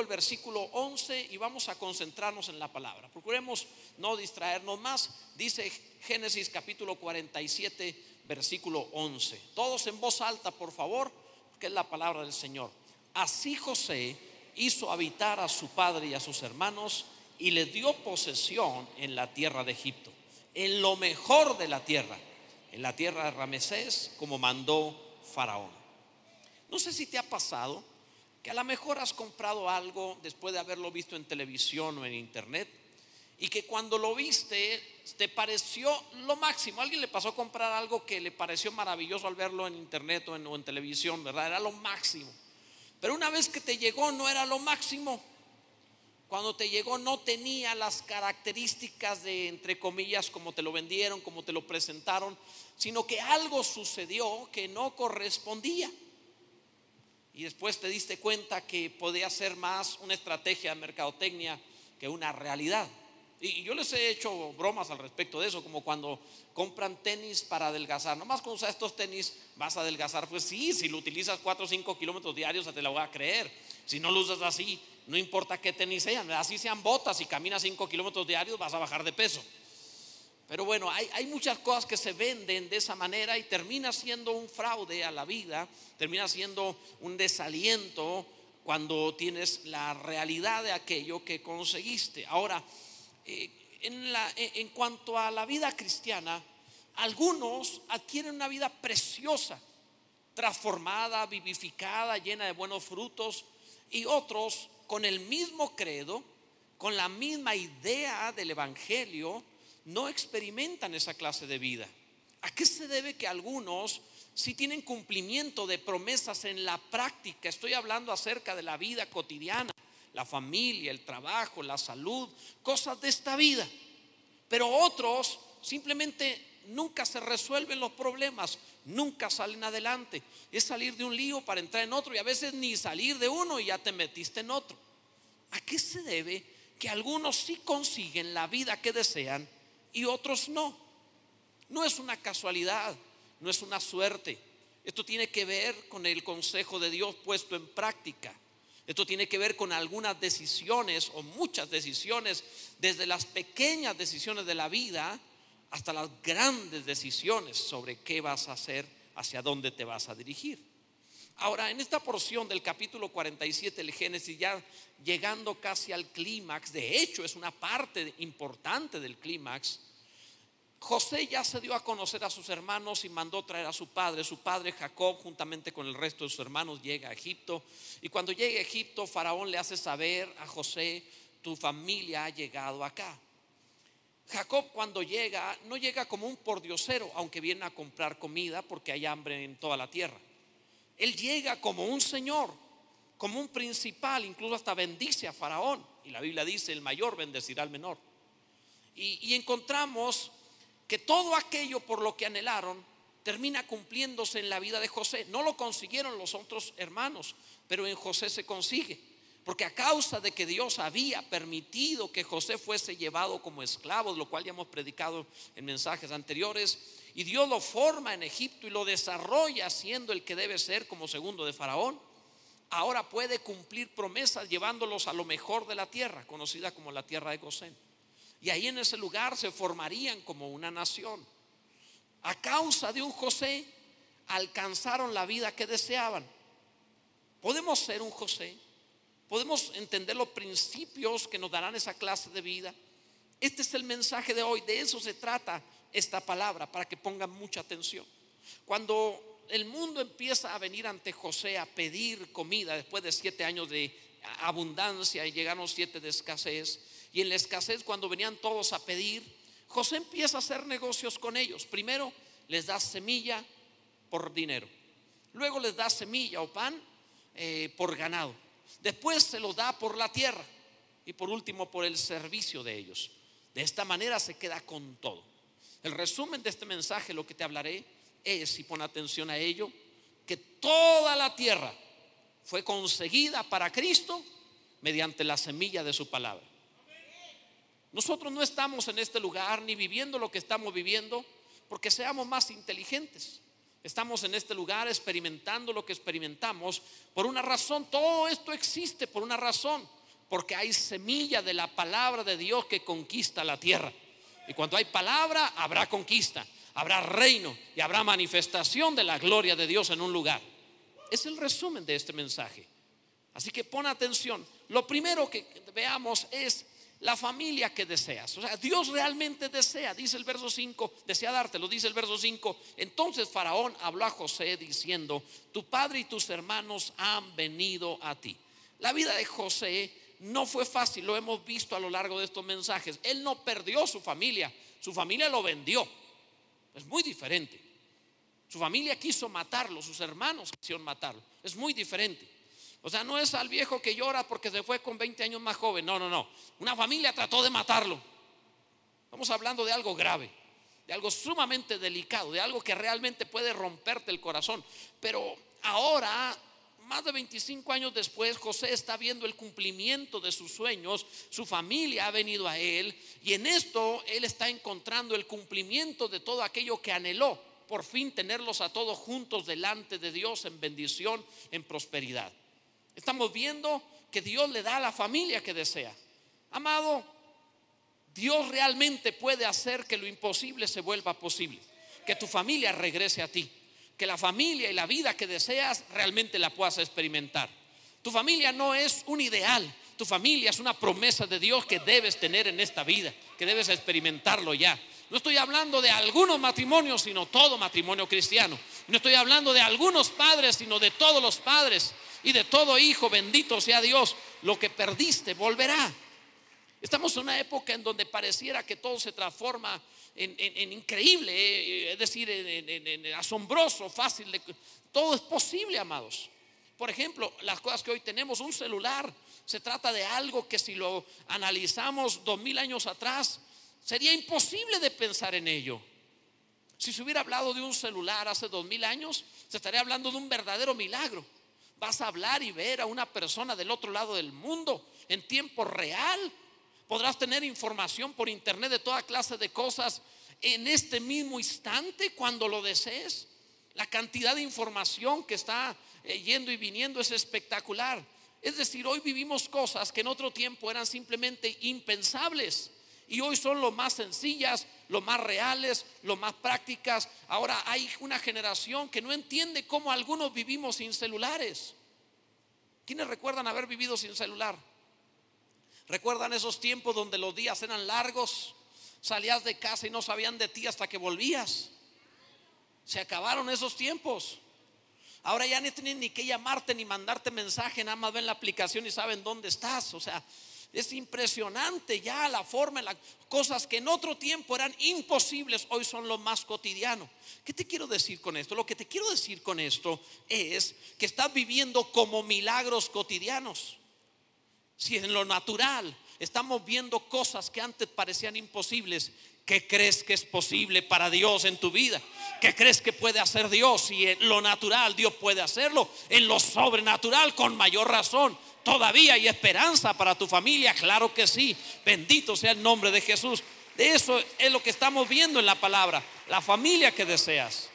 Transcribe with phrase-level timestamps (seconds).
[0.00, 3.08] el versículo 11 y vamos a concentrarnos en la palabra.
[3.10, 3.66] Procuremos
[3.98, 5.10] no distraernos más.
[5.34, 5.70] Dice
[6.02, 9.40] Génesis capítulo 47, versículo 11.
[9.54, 11.10] Todos en voz alta, por favor,
[11.58, 12.70] que es la palabra del Señor.
[13.14, 14.16] Así José
[14.56, 17.06] hizo habitar a su padre y a sus hermanos
[17.38, 20.10] y les dio posesión en la tierra de Egipto,
[20.54, 22.16] en lo mejor de la tierra,
[22.72, 24.98] en la tierra de Ramesés, como mandó
[25.34, 25.70] Faraón.
[26.70, 27.82] No sé si te ha pasado
[28.46, 32.14] que a lo mejor has comprado algo después de haberlo visto en televisión o en
[32.14, 32.68] internet
[33.40, 35.90] y que cuando lo viste te pareció
[36.26, 36.80] lo máximo.
[36.80, 40.36] alguien le pasó a comprar algo que le pareció maravilloso al verlo en internet o
[40.36, 41.48] en, o en televisión, ¿verdad?
[41.48, 42.32] Era lo máximo.
[43.00, 45.20] Pero una vez que te llegó no era lo máximo.
[46.28, 51.42] Cuando te llegó no tenía las características de, entre comillas, como te lo vendieron, como
[51.42, 52.38] te lo presentaron,
[52.76, 55.90] sino que algo sucedió que no correspondía
[57.36, 61.60] y después te diste cuenta que podía ser más una estrategia de mercadotecnia
[62.00, 62.88] que una realidad.
[63.42, 66.18] Y yo les he hecho bromas al respecto de eso, como cuando
[66.54, 68.16] compran tenis para adelgazar.
[68.16, 70.26] Nomás cuando usas estos tenis vas a adelgazar.
[70.26, 73.52] Pues sí, si lo utilizas 4 o 5 kilómetros diarios, te lo voy a creer.
[73.84, 77.60] Si no lo usas así, no importa qué tenis sean, así sean botas y caminas
[77.60, 79.44] 5 kilómetros diarios, vas a bajar de peso.
[80.48, 84.48] Pero bueno, hay, muchas cosas que se venden de esa manera y termina siendo un
[84.48, 85.66] fraude a la vida,
[85.98, 88.24] termina siendo un desaliento
[88.62, 92.26] cuando tienes la realidad de aquello que conseguiste.
[92.26, 92.62] Ahora,
[93.24, 93.50] eh,
[93.82, 96.40] en, en cuanto a la vida cristiana,
[96.94, 99.60] algunos adquieren una vida preciosa,
[100.34, 103.44] transformada, vivificada, llena de buenos frutos,
[103.90, 106.22] y otros con el mismo credo,
[106.78, 109.42] con la misma idea del Evangelio,
[109.86, 111.88] no experimentan esa clase de vida.
[112.42, 114.02] ¿A qué se debe que algunos
[114.34, 117.48] si tienen cumplimiento de promesas en la práctica?
[117.48, 119.72] Estoy hablando acerca de la vida cotidiana,
[120.12, 122.28] la familia, el trabajo, la salud,
[122.62, 123.66] cosas de esta vida.
[124.48, 130.22] Pero otros simplemente nunca se resuelven los problemas, nunca salen adelante.
[130.50, 133.28] Es salir de un lío para entrar en otro y a veces ni salir de
[133.28, 134.76] uno y ya te metiste en otro.
[135.52, 136.44] ¿A qué se debe
[136.76, 139.48] que algunos sí consiguen la vida que desean
[139.96, 140.76] y otros no.
[141.70, 142.94] No es una casualidad,
[143.40, 144.38] no es una suerte.
[144.84, 148.34] Esto tiene que ver con el consejo de Dios puesto en práctica.
[148.86, 152.44] Esto tiene que ver con algunas decisiones o muchas decisiones,
[152.78, 155.18] desde las pequeñas decisiones de la vida
[155.70, 160.62] hasta las grandes decisiones sobre qué vas a hacer, hacia dónde te vas a dirigir.
[161.38, 164.62] Ahora, en esta porción del capítulo 47 del Génesis, ya
[165.02, 169.80] llegando casi al clímax, de hecho es una parte importante del clímax,
[170.78, 174.22] José ya se dio a conocer a sus hermanos y mandó traer a su padre.
[174.24, 177.64] Su padre Jacob, juntamente con el resto de sus hermanos, llega a Egipto.
[178.00, 181.04] Y cuando llega a Egipto, Faraón le hace saber a José,
[181.42, 183.18] tu familia ha llegado acá.
[184.28, 189.06] Jacob cuando llega, no llega como un pordiosero, aunque viene a comprar comida porque hay
[189.06, 190.18] hambre en toda la tierra.
[190.98, 192.52] Él llega como un señor,
[193.18, 195.84] como un principal, incluso hasta bendice a Faraón.
[196.04, 197.98] Y la Biblia dice, el mayor bendecirá al menor.
[198.94, 200.32] Y, y encontramos
[200.86, 202.84] que todo aquello por lo que anhelaron
[203.22, 205.24] termina cumpliéndose en la vida de José.
[205.30, 207.34] No lo consiguieron los otros hermanos,
[207.66, 209.00] pero en José se consigue.
[209.44, 214.28] Porque a causa de que Dios había permitido que José fuese llevado como esclavo, lo
[214.28, 216.78] cual ya hemos predicado en mensajes anteriores,
[217.14, 221.08] y Dios lo forma en Egipto y lo desarrolla siendo el que debe ser como
[221.08, 221.98] segundo de Faraón,
[222.70, 227.30] ahora puede cumplir promesas llevándolos a lo mejor de la tierra, conocida como la tierra
[227.30, 227.85] de Gosén.
[228.40, 231.24] Y ahí en ese lugar se formarían como una nación.
[232.22, 233.64] A causa de un José
[234.28, 236.26] alcanzaron la vida que deseaban.
[237.40, 238.56] Podemos ser un José.
[239.28, 242.74] Podemos entender los principios que nos darán esa clase de vida.
[243.40, 244.60] Este es el mensaje de hoy.
[244.62, 248.04] De eso se trata esta palabra para que pongan mucha atención.
[248.64, 253.68] Cuando el mundo empieza a venir ante José a pedir comida después de siete años
[253.68, 253.96] de
[254.40, 256.80] abundancia y llegaron siete de escasez,
[257.12, 259.22] y en la escasez cuando venían todos a pedir,
[259.68, 261.66] José empieza a hacer negocios con ellos.
[261.66, 262.12] Primero
[262.48, 263.44] les da semilla
[264.10, 264.68] por dinero,
[265.32, 266.80] luego les da semilla o pan
[267.34, 268.34] eh, por ganado,
[268.80, 270.44] después se los da por la tierra
[271.04, 273.10] y por último por el servicio de ellos.
[273.54, 275.24] De esta manera se queda con todo.
[275.82, 277.84] El resumen de este mensaje, lo que te hablaré,
[278.22, 279.70] es, y pon atención a ello,
[280.26, 281.72] que toda la tierra
[282.44, 284.22] fue conseguida para Cristo
[284.82, 286.44] mediante la semilla de su palabra.
[287.96, 291.24] Nosotros no estamos en este lugar ni viviendo lo que estamos viviendo
[291.66, 293.40] porque seamos más inteligentes.
[293.82, 296.82] estamos en este lugar experimentando lo que experimentamos
[297.14, 297.86] por una razón.
[297.90, 299.88] Todo esto existe por una razón,
[300.28, 303.90] porque hay semilla de la palabra de Dios que conquista la tierra.
[304.46, 309.66] Y cuando hay palabra, habrá conquista, habrá reino y habrá manifestación de la gloria de
[309.66, 310.42] Dios en un lugar.
[311.10, 312.66] Es el resumen de este mensaje.
[313.32, 314.46] Así que pon atención.
[314.68, 316.66] Lo primero que veamos es
[317.06, 318.36] la familia que deseas.
[318.36, 322.56] O sea, Dios realmente desea, dice el verso 5, desea dártelo, dice el verso 5.
[322.78, 325.22] Entonces Faraón habló a José diciendo,
[325.52, 328.36] tu padre y tus hermanos han venido a ti.
[328.80, 332.44] La vida de José no fue fácil, lo hemos visto a lo largo de estos
[332.44, 332.98] mensajes.
[333.04, 335.86] Él no perdió su familia, su familia lo vendió.
[336.74, 337.60] Es muy diferente.
[338.48, 341.22] Su familia quiso matarlo, sus hermanos quisieron matarlo.
[341.44, 342.35] Es muy diferente.
[342.82, 345.56] O sea, no es al viejo que llora porque se fue con 20 años más
[345.56, 345.84] joven.
[345.84, 346.28] No, no, no.
[346.60, 348.00] Una familia trató de matarlo.
[349.04, 350.30] Estamos hablando de algo grave,
[350.86, 354.64] de algo sumamente delicado, de algo que realmente puede romperte el corazón.
[355.00, 356.36] Pero ahora
[356.86, 362.06] más de 25 años después, José está viendo el cumplimiento de sus sueños, su familia
[362.06, 366.80] ha venido a él y en esto él está encontrando el cumplimiento de todo aquello
[366.80, 372.32] que anheló, por fin tenerlos a todos juntos delante de Dios en bendición, en prosperidad.
[372.96, 375.94] Estamos viendo que Dios le da a la familia que desea.
[376.50, 377.04] Amado,
[378.12, 381.60] Dios realmente puede hacer que lo imposible se vuelva posible,
[382.04, 383.48] que tu familia regrese a ti
[383.96, 387.48] que la familia y la vida que deseas realmente la puedas experimentar.
[388.02, 392.20] Tu familia no es un ideal, tu familia es una promesa de Dios que debes
[392.20, 394.78] tener en esta vida, que debes experimentarlo ya.
[395.08, 398.58] No estoy hablando de algunos matrimonios, sino todo matrimonio cristiano.
[398.88, 401.94] No estoy hablando de algunos padres, sino de todos los padres
[402.26, 403.08] y de todo hijo.
[403.08, 404.16] Bendito sea Dios.
[404.42, 405.92] Lo que perdiste volverá.
[406.82, 409.80] Estamos en una época en donde pareciera que todo se transforma
[410.14, 414.40] en, increíble, eh, es decir, en, asombroso, fácil.
[414.90, 416.28] todo es posible, amados.
[416.76, 419.12] Por ejemplo, las cosas que hoy tenemos, un celular,
[419.44, 423.40] se trata de algo que si lo analizamos dos mil años atrás,
[423.84, 425.80] sería imposible de pensar en ello.
[426.76, 430.16] Si se hubiera hablado de un celular hace dos mil años, se estaría hablando de
[430.16, 431.24] un verdadero milagro.
[431.76, 435.64] Vas a hablar y ver a una persona del otro lado del mundo en tiempo
[435.64, 436.32] real
[436.88, 440.02] Podrás tener información por internet de toda clase de cosas
[440.40, 443.26] en este mismo instante cuando lo desees.
[443.74, 448.04] La cantidad de información que está eh, yendo y viniendo es espectacular.
[448.40, 452.70] Es decir, hoy vivimos cosas que en otro tiempo eran simplemente impensables
[453.08, 457.08] y hoy son lo más sencillas, lo más reales, lo más prácticas.
[457.28, 461.74] Ahora hay una generación que no entiende cómo algunos vivimos sin celulares.
[462.84, 464.56] ¿Quiénes recuerdan haber vivido sin celular?
[465.88, 468.54] ¿Recuerdan esos tiempos donde los días eran largos?
[469.00, 471.70] Salías de casa y no sabían de ti hasta que volvías.
[472.84, 474.38] Se acabaron esos tiempos.
[475.22, 478.86] Ahora ya no tienen ni que llamarte ni mandarte mensaje, nada más ven la aplicación
[478.86, 479.94] y saben dónde estás.
[479.94, 480.22] O sea,
[480.76, 482.96] es impresionante ya la forma, las
[483.30, 487.08] cosas que en otro tiempo eran imposibles, hoy son lo más cotidiano.
[487.42, 488.54] ¿Qué te quiero decir con esto?
[488.54, 493.78] Lo que te quiero decir con esto es que estás viviendo como milagros cotidianos.
[494.76, 499.12] Si en lo natural estamos viendo cosas que antes parecían imposibles,
[499.46, 502.02] ¿qué crees que es posible para Dios en tu vida?
[502.42, 503.80] ¿Qué crees que puede hacer Dios?
[503.80, 508.36] Si en lo natural Dios puede hacerlo, en lo sobrenatural con mayor razón.
[508.66, 511.56] Todavía hay esperanza para tu familia, claro que sí.
[511.84, 513.44] Bendito sea el nombre de Jesús.
[513.76, 517.70] De eso es lo que estamos viendo en la palabra, la familia que deseas.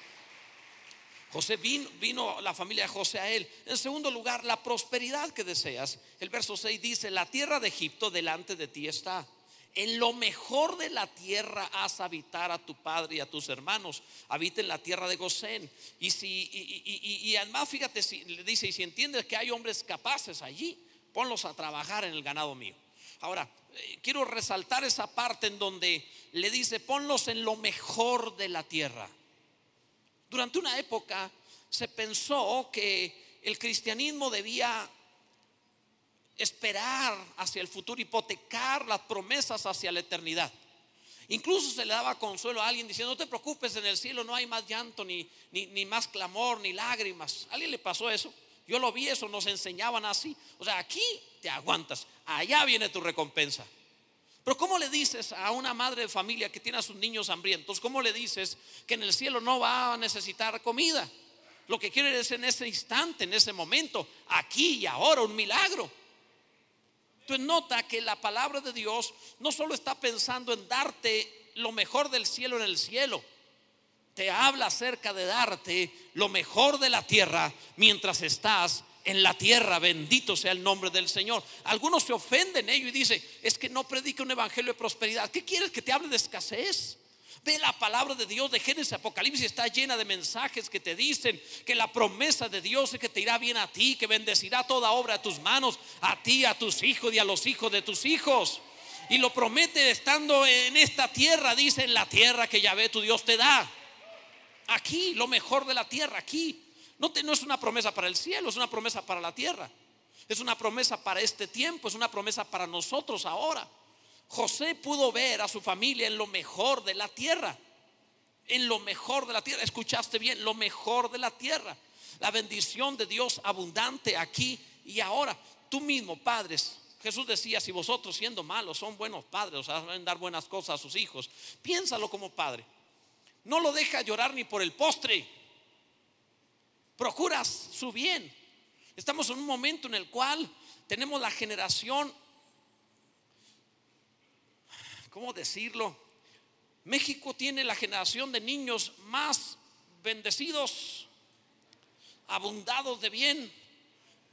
[1.32, 3.48] José vino, vino la familia de José a él.
[3.68, 5.98] En segundo lugar, la prosperidad que deseas.
[6.20, 9.25] El verso 6 dice, la tierra de Egipto delante de ti está.
[9.74, 14.04] En lo mejor de la tierra haz habitar a tu padre y a tus hermanos.
[14.27, 15.72] Habita en la tierra de Gosén.
[16.01, 20.42] Y, si, y, además, fíjate, si, le dice, y si entiendes que hay hombres capaces
[20.42, 20.77] allí,
[21.13, 22.75] ponlos a trabajar en el ganado mío.
[23.22, 28.50] Ahora, eh, quiero resaltar esa parte en donde le dice, ponlos en lo mejor de
[28.50, 29.10] la tierra.
[30.30, 31.30] Durante una época
[31.70, 34.89] se pensó que el cristianismo debía
[36.38, 40.51] esperar hacia el futuro, hipotecar las promesas hacia la eternidad.
[41.27, 44.36] Incluso se le daba consuelo a alguien diciendo, no te preocupes, en el cielo no
[44.36, 47.48] hay más llanto, ni, ni, más clamor, ni lágrimas.
[47.50, 48.34] ¿A alguien le pasó eso?
[48.72, 50.34] Yo lo vi eso, nos enseñaban así.
[50.58, 51.04] O sea, aquí
[51.42, 53.66] te aguantas, allá viene tu recompensa.
[54.46, 57.82] Pero ¿cómo le dices a una madre de familia que tiene a sus niños hambrientos?
[57.82, 61.06] ¿Cómo le dices que en el cielo no va a necesitar comida?
[61.68, 65.92] Lo que quiere es en ese instante, en ese momento, aquí y ahora, un milagro.
[67.20, 72.10] Entonces nota que la palabra de Dios no solo está pensando en darte lo mejor
[72.10, 73.22] del cielo en el cielo,
[74.13, 79.80] te habla acerca de darte lo mejor de la tierra mientras estás en la tierra.
[79.80, 81.44] Bendito sea el nombre del Señor.
[81.65, 85.30] Algunos se ofenden ello y dicen, es que no predica un evangelio de prosperidad.
[85.32, 86.98] ¿Qué quieres que te hable de escasez?
[87.44, 91.41] Ve la palabra de Dios de Génesis Apocalipsis está llena de mensajes que te dicen
[91.65, 94.91] que la promesa de Dios es que te irá bien a ti, que bendecirá toda
[94.91, 98.06] obra a tus manos, a ti, a tus hijos y a los hijos de tus
[98.06, 98.62] hijos.
[99.10, 103.01] Y lo promete estando en esta tierra, dice en la tierra que ya ve tu
[103.01, 103.70] Dios te da.
[104.72, 106.63] Aquí, lo mejor de la tierra, aquí.
[106.98, 109.70] No, no es una promesa para el cielo, es una promesa para la tierra.
[110.30, 113.68] Es una promesa para este tiempo, es una promesa para nosotros ahora.
[114.30, 117.58] José pudo ver a su familia en lo mejor de la tierra.
[118.48, 119.62] En lo mejor de la tierra.
[119.62, 121.75] Escuchaste bien, lo mejor de la tierra.
[122.20, 125.38] La bendición de Dios abundante aquí y ahora.
[125.70, 126.78] Tú mismo, padres.
[127.04, 130.82] Jesús decía, si vosotros siendo malos son buenos padres, o sea, dar buenas cosas a
[130.82, 131.30] sus hijos,
[131.62, 132.63] piénsalo como padre.
[133.43, 135.27] No lo deja llorar ni por el postre.
[136.98, 138.31] Procuras su bien.
[138.95, 140.50] Estamos en un momento en el cual
[140.88, 142.13] tenemos la generación
[145.12, 145.95] ¿cómo decirlo?
[146.86, 149.57] México tiene la generación de niños más
[150.01, 151.07] bendecidos,
[152.27, 153.53] abundados de bien,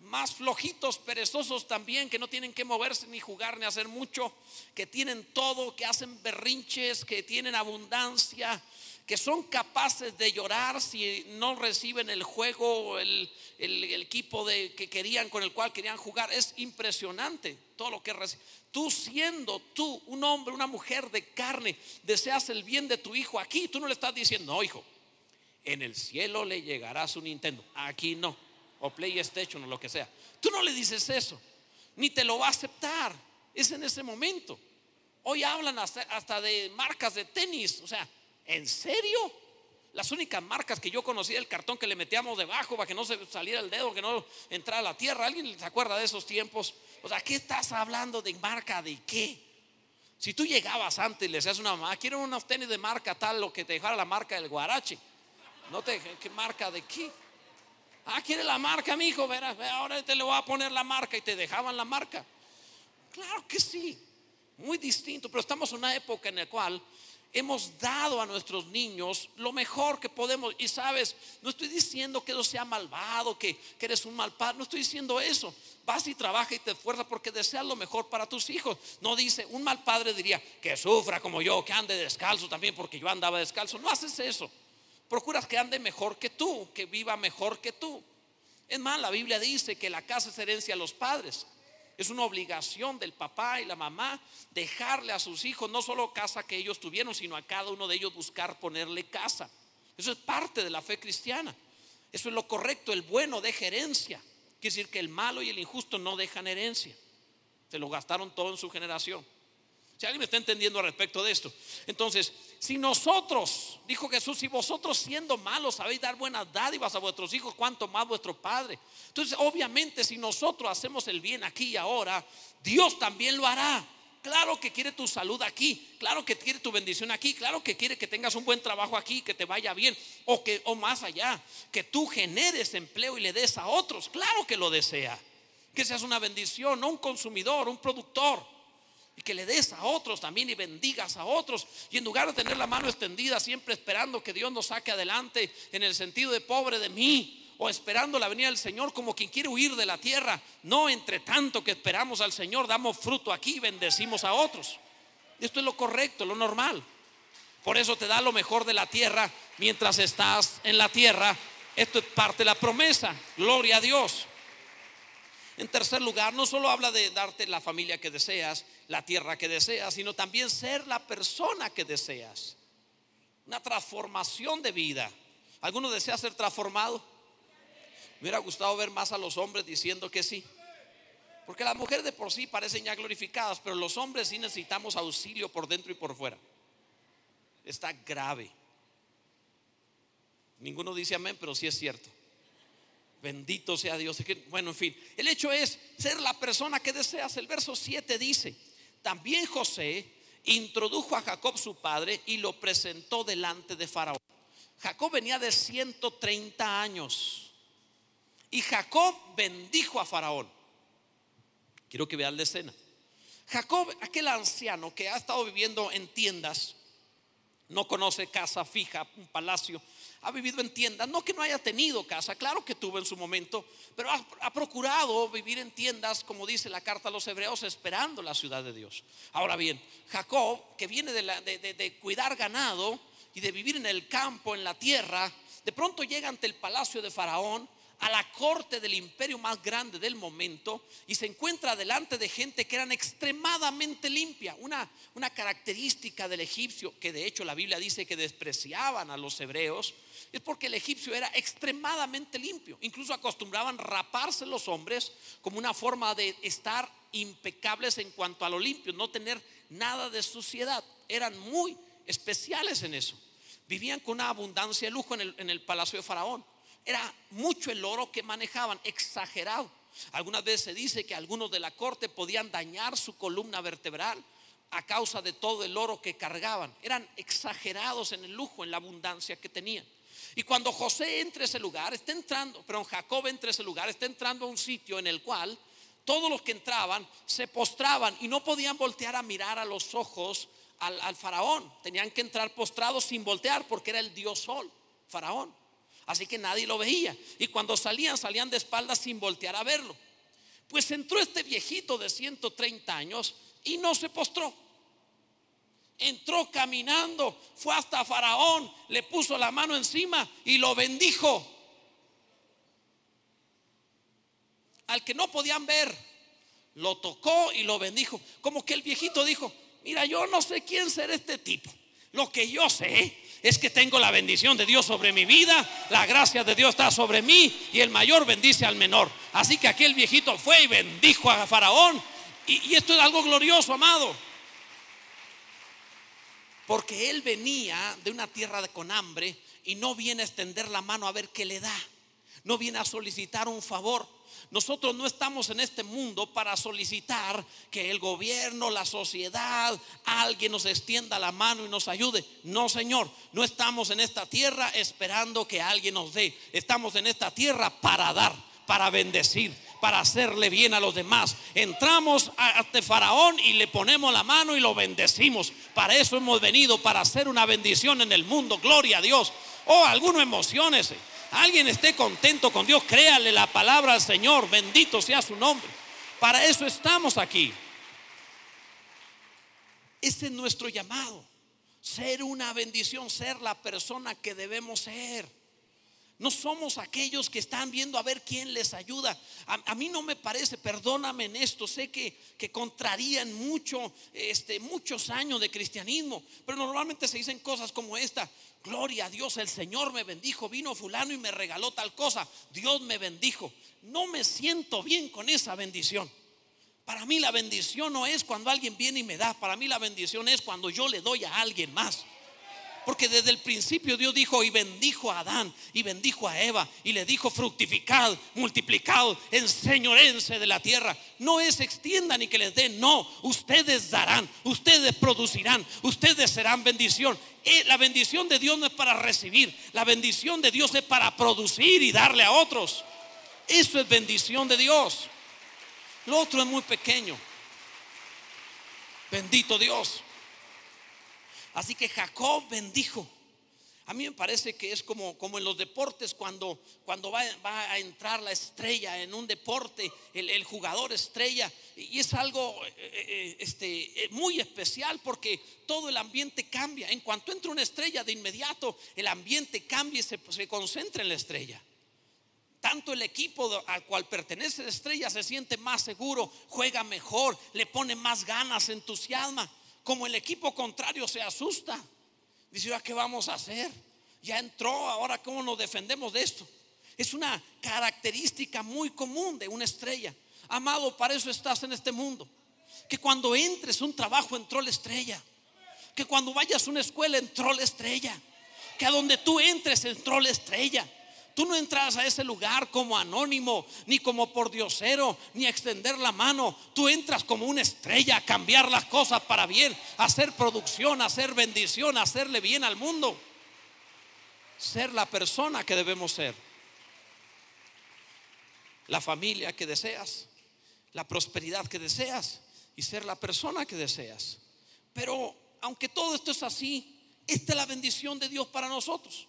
[0.00, 4.32] más flojitos, perezosos también, que no tienen que moverse ni jugar ni hacer mucho,
[4.74, 8.62] que tienen todo, que hacen berrinches, que tienen abundancia,
[9.08, 15.30] que son capaces de llorar si no reciben el juego, el, equipo de, que querían,
[15.30, 16.30] con el cual querían jugar.
[16.30, 18.44] Es impresionante todo lo que reciben.
[18.70, 23.40] Tú siendo tú un hombre, una mujer de carne, deseas el bien de tu hijo
[23.40, 24.84] aquí, tú no le estás diciendo, no, hijo,
[25.64, 28.36] en el cielo le llegará su Nintendo, aquí no,
[28.80, 30.06] o PlayStation o lo que sea.
[30.38, 31.40] Tú no le dices eso,
[31.96, 33.14] ni te lo va a aceptar.
[33.54, 34.60] Es en ese momento.
[35.22, 38.06] Hoy hablan hasta de marcas de tenis, o sea,
[38.49, 39.33] ¿En serio?
[39.93, 43.05] Las únicas marcas que yo conocía el cartón que le metíamos debajo para que no
[43.05, 45.26] se saliera el dedo, que no entrara a la tierra.
[45.26, 46.75] ¿Alguien se acuerda de esos tiempos?
[47.02, 49.38] O sea, ¿qué estás hablando de marca de qué?
[50.19, 53.40] Si tú llegabas antes y le decías una mamá, quiero unos tenis de marca tal,
[53.40, 54.99] lo que te dejara la marca del guarache.
[55.71, 57.11] No te, ¿qué marca de qué?
[58.07, 61.19] Ah, quiere la marca, mi hijo, verás, ahora te le voy a poner la marca
[61.19, 62.25] y te dejaban la marca.
[63.12, 63.99] Claro que sí,
[64.57, 66.83] muy distinto, pero estamos en una época en la cual
[67.32, 70.54] hemos dado a nuestros niños lo mejor que podemos.
[70.58, 74.64] Y sabes, no estoy diciendo que eso sea malvado, que, eres un mal padre, no
[74.64, 75.54] estoy diciendo eso.
[75.85, 78.76] Vas y trabaja y te esfuerzas porque deseas lo mejor para tus hijos.
[79.00, 82.99] No dice, un mal padre diría, que sufra como yo, que ande descalzo también porque
[82.99, 83.78] yo andaba descalzo.
[83.78, 84.50] No haces eso.
[85.08, 88.02] Procuras que ande mejor que tú, que viva mejor que tú.
[88.68, 91.47] Es más, la Biblia dice que la casa es herencia a los padres.
[91.99, 94.21] Es una obligación del papá y la mamá
[94.52, 97.97] dejarle a sus hijos no solo casa que ellos tuvieron, sino a cada uno de
[97.97, 99.50] ellos buscar ponerle casa.
[99.97, 101.52] Eso es parte de la fe cristiana.
[102.12, 102.93] Eso es lo correcto.
[102.93, 104.21] El bueno deja herencia.
[104.61, 106.95] Quiere decir que el malo y el injusto no dejan herencia.
[107.69, 109.26] Se lo gastaron todo en su generación.
[109.99, 111.52] Si alguien me está entendiendo al respecto de esto.
[111.88, 117.35] Entonces, si nosotros, dijo Jesús, si vosotros siendo malos sabéis dar buenas dádivas a vuestros
[117.35, 118.78] hijos, cuánto más vuestro Padre.
[119.09, 122.25] Entonces, obviamente, si nosotros hacemos el bien aquí y ahora,
[122.62, 123.85] Dios también lo hará.
[124.23, 127.99] Claro que quiere tu salud aquí, claro que quiere tu bendición aquí, claro que quiere
[127.99, 131.43] que tengas un buen trabajo aquí, que te vaya bien, o que o más allá,
[131.73, 134.09] que tú generes empleo y le des a otros.
[134.11, 135.19] Claro que lo desea.
[135.75, 138.57] Que seas una bendición, no un consumidor, un productor
[139.28, 141.66] que le des a otros también y bendigas a otros.
[141.90, 145.52] Y en lugar de tener la mano extendida siempre esperando que Dios nos saque adelante
[145.70, 149.28] en el sentido de pobre de mí o esperando la venida del Señor como quien
[149.28, 153.56] quiere huir de la tierra, no entre tanto que esperamos al Señor, damos fruto aquí
[153.56, 154.78] y bendecimos a otros.
[155.38, 156.82] Esto es lo correcto, lo normal.
[157.62, 161.37] Por eso te da lo mejor de la tierra mientras estás en la tierra.
[161.76, 163.14] Esto es parte de la promesa.
[163.37, 164.25] Gloria a Dios.
[165.58, 169.48] En tercer lugar, no solo habla de darte la familia que deseas, la tierra que
[169.48, 172.56] deseas, sino también ser la persona que deseas.
[173.44, 175.10] Una transformación de vida.
[175.60, 177.04] ¿Alguno desea ser transformado?
[178.20, 180.44] Me hubiera gustado ver más a los hombres diciendo que sí.
[181.44, 185.48] Porque las mujeres de por sí parecen ya glorificadas, pero los hombres sí necesitamos auxilio
[185.48, 186.38] por dentro y por fuera.
[187.64, 188.48] Está grave.
[190.60, 192.10] Ninguno dice amén, pero sí es cierto.
[193.22, 194.22] Bendito sea Dios.
[194.48, 197.37] Bueno, en fin, el hecho es ser la persona que deseas.
[197.37, 198.54] El verso 7 dice,
[199.02, 200.06] también José
[200.44, 204.18] introdujo a Jacob su padre y lo presentó delante de Faraón.
[204.80, 207.50] Jacob venía de 130 años
[208.50, 210.48] y Jacob bendijo a Faraón.
[211.88, 212.72] Quiero que vean la escena.
[213.48, 216.76] Jacob, aquel anciano que ha estado viviendo en tiendas,
[217.68, 219.80] no conoce casa fija, un palacio,
[220.22, 223.16] ha vivido en tiendas, no que no haya tenido casa, claro que tuvo en su
[223.16, 228.22] momento, pero ha, procurado vivir en tiendas, como dice la carta a los hebreos, esperando
[228.22, 229.04] la ciudad de Dios.
[229.32, 232.98] Ahora bien, Jacob, que viene de, de cuidar ganado
[233.34, 235.30] y de vivir en el campo, en la tierra,
[235.64, 237.68] de pronto llega ante el palacio de Faraón
[238.00, 242.66] a la corte del imperio más grande del momento y se encuentra delante de gente
[242.66, 244.56] que eran extremadamente limpia.
[244.60, 249.94] Una característica del egipcio, que de hecho la Biblia dice que despreciaban a los hebreos,
[250.32, 252.78] es porque el egipcio era extremadamente limpio.
[252.82, 258.58] Incluso acostumbraban raparse los hombres como una forma de estar impecables en cuanto a lo
[258.58, 260.85] limpio, no tener nada de suciedad.
[261.08, 263.18] Eran muy especiales en eso.
[263.66, 266.44] Vivían con una abundancia de lujo en el, en el palacio de Faraón.
[266.85, 269.70] Era mucho el oro que manejaban, exagerado.
[270.12, 274.23] Algunas veces se dice que algunos de la corte podían dañar su columna vertebral
[274.70, 276.75] a causa de todo el oro que cargaban.
[276.82, 279.85] Eran exagerados en el lujo, en la abundancia que tenían.
[280.35, 283.88] Y cuando José entra a ese lugar, está entrando, perdón, Jacob entra a ese lugar,
[283.88, 285.58] está entrando a un sitio en el cual
[286.04, 290.49] todos los que entraban se postraban y no podían voltear a mirar a los ojos
[290.78, 291.70] al, al faraón.
[291.82, 294.70] Tenían que entrar postrados sin voltear porque era el dios sol,
[295.08, 295.54] faraón.
[296.06, 297.14] Así que nadie lo veía.
[297.38, 299.94] Y cuando salían, salían de espaldas sin voltear a verlo.
[300.68, 304.54] Pues entró este viejito de 130 años y no se postró.
[305.99, 311.47] Entró caminando, fue hasta Faraón, le puso la mano encima y lo bendijo.
[314.87, 315.95] Al que no podían ver,
[316.76, 318.21] lo tocó y lo bendijo.
[318.40, 319.52] Como que el viejito dijo,
[319.85, 321.71] mira, yo no sé quién será este tipo.
[322.12, 326.07] Lo que yo sé es que tengo la bendición de Dios sobre mi vida, la
[326.07, 329.11] gracia de Dios está sobre mí y el mayor bendice al menor.
[329.33, 332.02] Así que aquel viejito fue y bendijo a Faraón.
[332.47, 334.14] Y, esto es algo glorioso, amado.
[336.68, 341.08] Porque él venía de una tierra con hambre y no viene a extender la mano
[341.08, 341.76] a ver qué le da.
[342.44, 344.06] No viene a solicitar un favor
[344.50, 350.64] nosotros no estamos en este mundo para solicitar que el gobierno, la sociedad, alguien nos
[350.64, 352.25] extienda la mano y nos ayude.
[352.45, 356.36] No, Señor, no estamos en esta tierra esperando que alguien nos dé.
[356.52, 358.34] Estamos en esta tierra para dar,
[358.66, 361.36] para bendecir, para hacerle bien a los demás.
[361.54, 365.52] Entramos a este faraón y le ponemos la mano y lo bendecimos.
[365.75, 368.58] Para eso hemos venido, para hacer una bendición en el mundo.
[368.58, 369.32] Gloria a Dios.
[369.67, 370.93] Oh, alguno emociones
[371.30, 375.69] alguien esté contento con Dios, créale la palabra al Señor, bendito sea su nombre.
[376.21, 377.52] Para eso estamos aquí.
[380.00, 381.25] Ese es nuestro llamado,
[381.80, 385.37] ser una bendición, ser la persona que debemos ser.
[386.19, 389.17] No somos aquellos que están viendo a ver quién les ayuda.
[389.47, 395.11] A, mí no me parece, perdóname en esto, sé que, que contrarían mucho, este, muchos
[395.11, 398.28] años de cristianismo, pero normalmente se dicen cosas como esta.
[398.65, 402.28] Gloria a Dios, el Señor me bendijo, vino fulano y me regaló tal cosa.
[402.50, 403.52] Dios me bendijo.
[403.83, 406.11] No me siento bien con esa bendición.
[406.85, 409.78] Para mí la bendición no es cuando alguien viene y me da, para mí la
[409.78, 412.04] bendición es cuando yo le doy a alguien más.
[412.88, 416.94] Porque desde el principio Dios dijo y bendijo a Adán y bendijo a Eva y
[416.94, 420.96] le dijo fructificad, multiplicad, enseñorense de la tierra.
[421.18, 427.18] No es extiendan y que les den, no, ustedes darán, ustedes producirán, ustedes serán bendición.
[427.44, 431.14] Eh, la bendición de Dios no es para recibir, la bendición de Dios es para
[431.14, 432.86] producir y darle a otros.
[433.48, 435.10] Eso es bendición de Dios.
[436.06, 437.18] Lo otro es muy pequeño.
[439.10, 440.02] Bendito Dios.
[441.58, 443.04] Así que Jacob bendijo.
[443.86, 447.78] A mí me parece que es como, como en los deportes, cuando, cuando va, a
[447.80, 454.04] entrar la estrella en un deporte, el, jugador estrella, y es algo eh, eh, este,
[454.04, 456.90] eh, muy especial porque todo el ambiente cambia.
[456.90, 461.08] En cuanto entra una estrella, de inmediato el ambiente cambia y se, se concentra en
[461.08, 461.60] la estrella.
[462.60, 467.66] Tanto el equipo al cual pertenece la estrella se siente más seguro, juega mejor, le
[467.66, 469.50] pone más ganas, entusiasma
[469.82, 471.78] como el equipo contrario se asusta.
[472.50, 473.71] Dice, ¿qué vamos a hacer?
[474.23, 476.47] Ya entró, ahora cómo nos defendemos de esto.
[476.97, 480.12] Es una característica muy común de una estrella.
[480.49, 482.28] Amado, para eso estás en este mundo.
[482.88, 485.23] Que cuando entres un trabajo entró la estrella.
[485.95, 488.21] Que cuando vayas a una escuela entró la estrella.
[488.78, 490.86] Que a donde tú entres entró la estrella.
[491.38, 495.96] Tú no entras a ese lugar como anónimo, ni como por diosero, ni a extender
[495.96, 496.58] la mano.
[496.74, 501.34] Tú entras como una estrella a cambiar las cosas para bien, a hacer producción, hacer
[501.34, 503.16] bendición, hacerle bien al mundo.
[504.58, 506.34] Ser la persona que debemos ser.
[508.88, 510.26] La familia que deseas,
[510.92, 512.40] la prosperidad que deseas
[512.74, 514.38] y ser la persona que deseas.
[514.92, 516.96] Pero aunque todo esto es así,
[517.28, 519.27] Esta es la bendición de Dios para nosotros.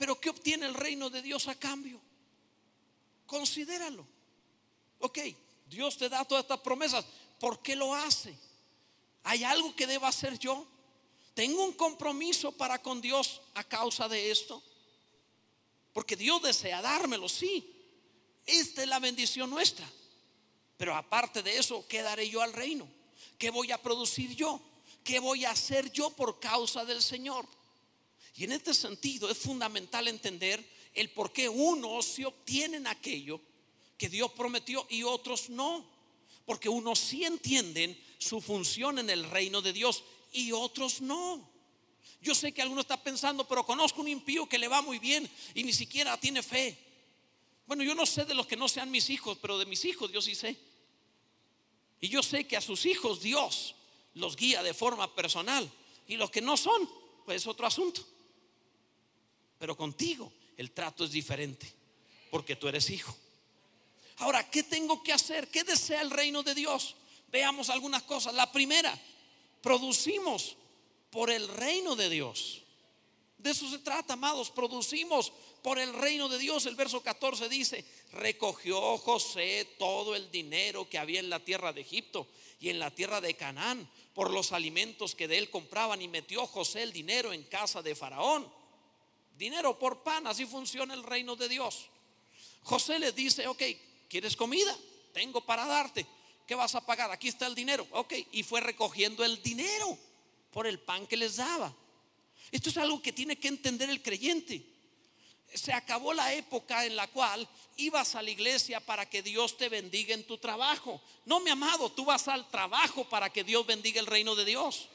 [0.00, 2.00] Pero ¿qué obtiene el reino de Dios a cambio?
[3.26, 4.06] Considéralo.
[4.98, 5.18] Ok,
[5.68, 7.04] Dios te da todas estas promesas.
[7.38, 8.34] ¿Por qué lo hace?
[9.24, 10.66] ¿Hay algo que deba hacer yo?
[11.34, 14.62] ¿Tengo un compromiso para con Dios a causa de esto?
[15.92, 17.70] Porque Dios desea dármelo, sí.
[18.46, 19.86] Esta es la bendición nuestra.
[20.78, 22.88] Pero aparte de eso, ¿qué daré yo al reino?
[23.36, 24.62] ¿Qué voy a producir yo?
[25.04, 27.46] ¿Qué voy a hacer yo por causa del Señor?
[28.36, 30.64] Y en este sentido es fundamental entender
[30.94, 33.40] el por qué unos se obtienen aquello
[33.96, 35.84] que Dios prometió y otros no.
[36.46, 41.48] Porque unos sí entienden su función en el reino de Dios y otros no.
[42.22, 45.28] Yo sé que alguno está pensando, pero conozco un impío que le va muy bien
[45.54, 46.76] y ni siquiera tiene fe.
[47.66, 50.10] Bueno, yo no sé de los que no sean mis hijos, pero de mis hijos
[50.12, 50.56] yo sí sé.
[52.00, 53.74] Y yo sé que a sus hijos Dios
[54.14, 55.70] los guía de forma personal.
[56.08, 56.90] Y los que no son,
[57.24, 58.04] pues es otro asunto.
[59.60, 61.70] Pero contigo el trato es diferente,
[62.30, 63.14] porque tú eres hijo.
[64.16, 65.48] Ahora, ¿qué tengo que hacer?
[65.48, 66.96] ¿Qué desea el reino de Dios?
[67.28, 68.34] Veamos algunas cosas.
[68.34, 68.98] La primera,
[69.62, 70.56] producimos
[71.10, 72.62] por el reino de Dios.
[73.36, 74.50] De eso se trata, amados.
[74.50, 76.64] Producimos por el reino de Dios.
[76.66, 81.82] El verso 14 dice, recogió José todo el dinero que había en la tierra de
[81.82, 82.26] Egipto
[82.60, 86.46] y en la tierra de Canaán por los alimentos que de él compraban y metió
[86.46, 88.59] José el dinero en casa de Faraón.
[89.40, 91.86] Dinero por pan, así funciona el reino de Dios.
[92.62, 93.62] José le dice, ok,
[94.06, 94.76] ¿quieres comida?
[95.14, 96.06] Tengo para darte.
[96.46, 97.10] ¿Qué vas a pagar?
[97.10, 97.88] Aquí está el dinero.
[97.92, 99.96] Ok, y fue recogiendo el dinero
[100.52, 101.74] por el pan que les daba.
[102.52, 104.62] Esto es algo que tiene que entender el creyente.
[105.54, 107.48] Se acabó la época en la cual
[107.78, 111.00] ibas a la iglesia para que Dios te bendiga en tu trabajo.
[111.24, 114.90] No, mi amado, tú vas al trabajo para que Dios bendiga el reino de Dios.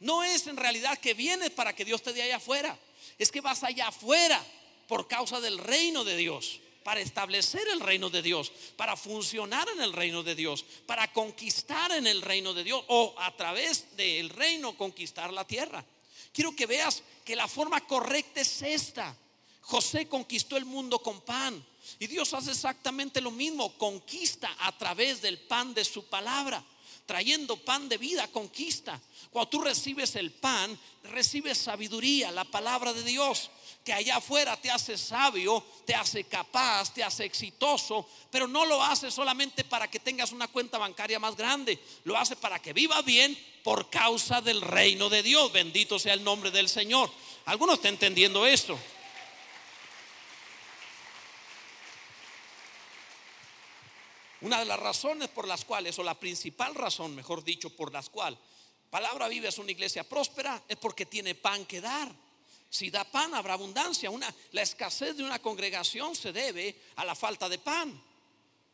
[0.00, 2.78] No es en realidad que vienes para que Dios te dé allá afuera.
[3.18, 4.42] Es que vas allá afuera
[4.86, 9.82] por causa del reino de Dios para establecer el reino de Dios, para funcionar en
[9.82, 14.30] el reino de Dios, para conquistar en el reino de Dios o a través del
[14.30, 15.84] reino conquistar la tierra.
[16.32, 19.14] Quiero que veas que la forma correcta es esta.
[19.60, 21.62] José conquistó el mundo con pan
[21.98, 26.64] y Dios hace exactamente lo mismo, conquista a través del pan de su palabra
[27.08, 29.00] trayendo pan de vida, conquista.
[29.30, 33.50] Cuando tú recibes el pan, recibes sabiduría, la palabra de Dios,
[33.82, 38.82] que allá afuera te hace sabio, te hace capaz, te hace exitoso, pero no lo
[38.82, 43.02] hace solamente para que tengas una cuenta bancaria más grande, lo hace para que vivas
[43.06, 45.50] bien por causa del reino de Dios.
[45.50, 47.10] Bendito sea el nombre del Señor.
[47.46, 48.78] ¿Algunos están entendiendo esto?
[54.40, 58.08] Una de las razones por las cuales, o la principal razón, mejor dicho, por las
[58.08, 58.38] cuales
[58.90, 62.10] Palabra Viva es una iglesia próspera, es porque tiene pan que dar.
[62.70, 64.10] Si da pan, habrá abundancia.
[64.10, 68.02] Una, la escasez de una congregación se debe a la falta de pan.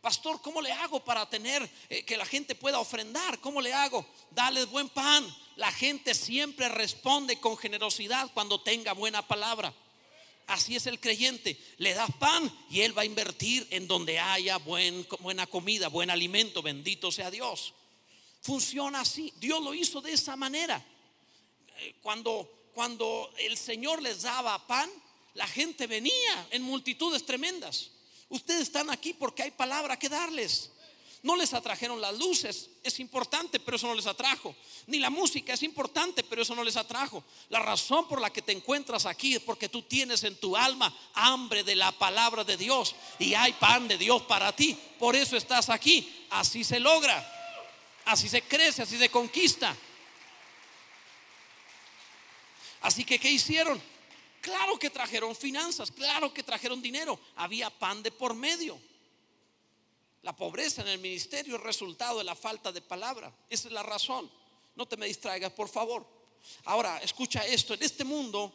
[0.01, 3.41] Pastor, ¿cómo le hago para tener eh, que la gente pueda ofrendar?
[3.41, 4.07] ¿Cómo le hago?
[4.31, 5.25] Dale buen pan.
[5.57, 9.73] La gente siempre responde con generosidad cuando tenga buena palabra.
[10.47, 11.59] Así es el creyente.
[11.79, 16.63] Le das pan y él va a invertir en donde haya buena comida, buen alimento.
[16.63, 17.73] Bendito sea Dios.
[18.43, 19.33] Funciona así.
[19.37, 20.85] Dios lo hizo de esa manera.
[21.79, 24.91] Eh, cuando, cuando el Señor les daba pan,
[25.33, 27.91] la gente venía en multitudes tremendas.
[28.29, 30.71] Ustedes están aquí porque hay palabra que darles.
[31.25, 34.55] No les atrajeron las luces, es importante, pero eso no les atrajo.
[34.89, 37.25] Ni la música es importante, pero eso no les atrajo.
[37.49, 40.95] La razón por la que te encuentras aquí es porque tú tienes en tu alma
[41.15, 44.79] hambre de la palabra de Dios y hay pan de Dios para ti.
[44.99, 46.27] Por eso estás aquí.
[46.29, 47.27] Así se logra,
[48.05, 49.75] así se crece, así se conquista.
[52.83, 53.81] Así que, ¿qué hicieron?
[54.43, 57.19] Claro que trajeron finanzas, claro que trajeron dinero.
[57.37, 58.79] Había pan de por medio.
[60.25, 63.31] La pobreza en el ministerio es resultado de la falta de palabra.
[63.51, 64.31] Esa es la razón.
[64.75, 66.07] No te me distraigas, por favor.
[66.65, 67.75] Ahora, escucha esto.
[67.75, 68.51] En este mundo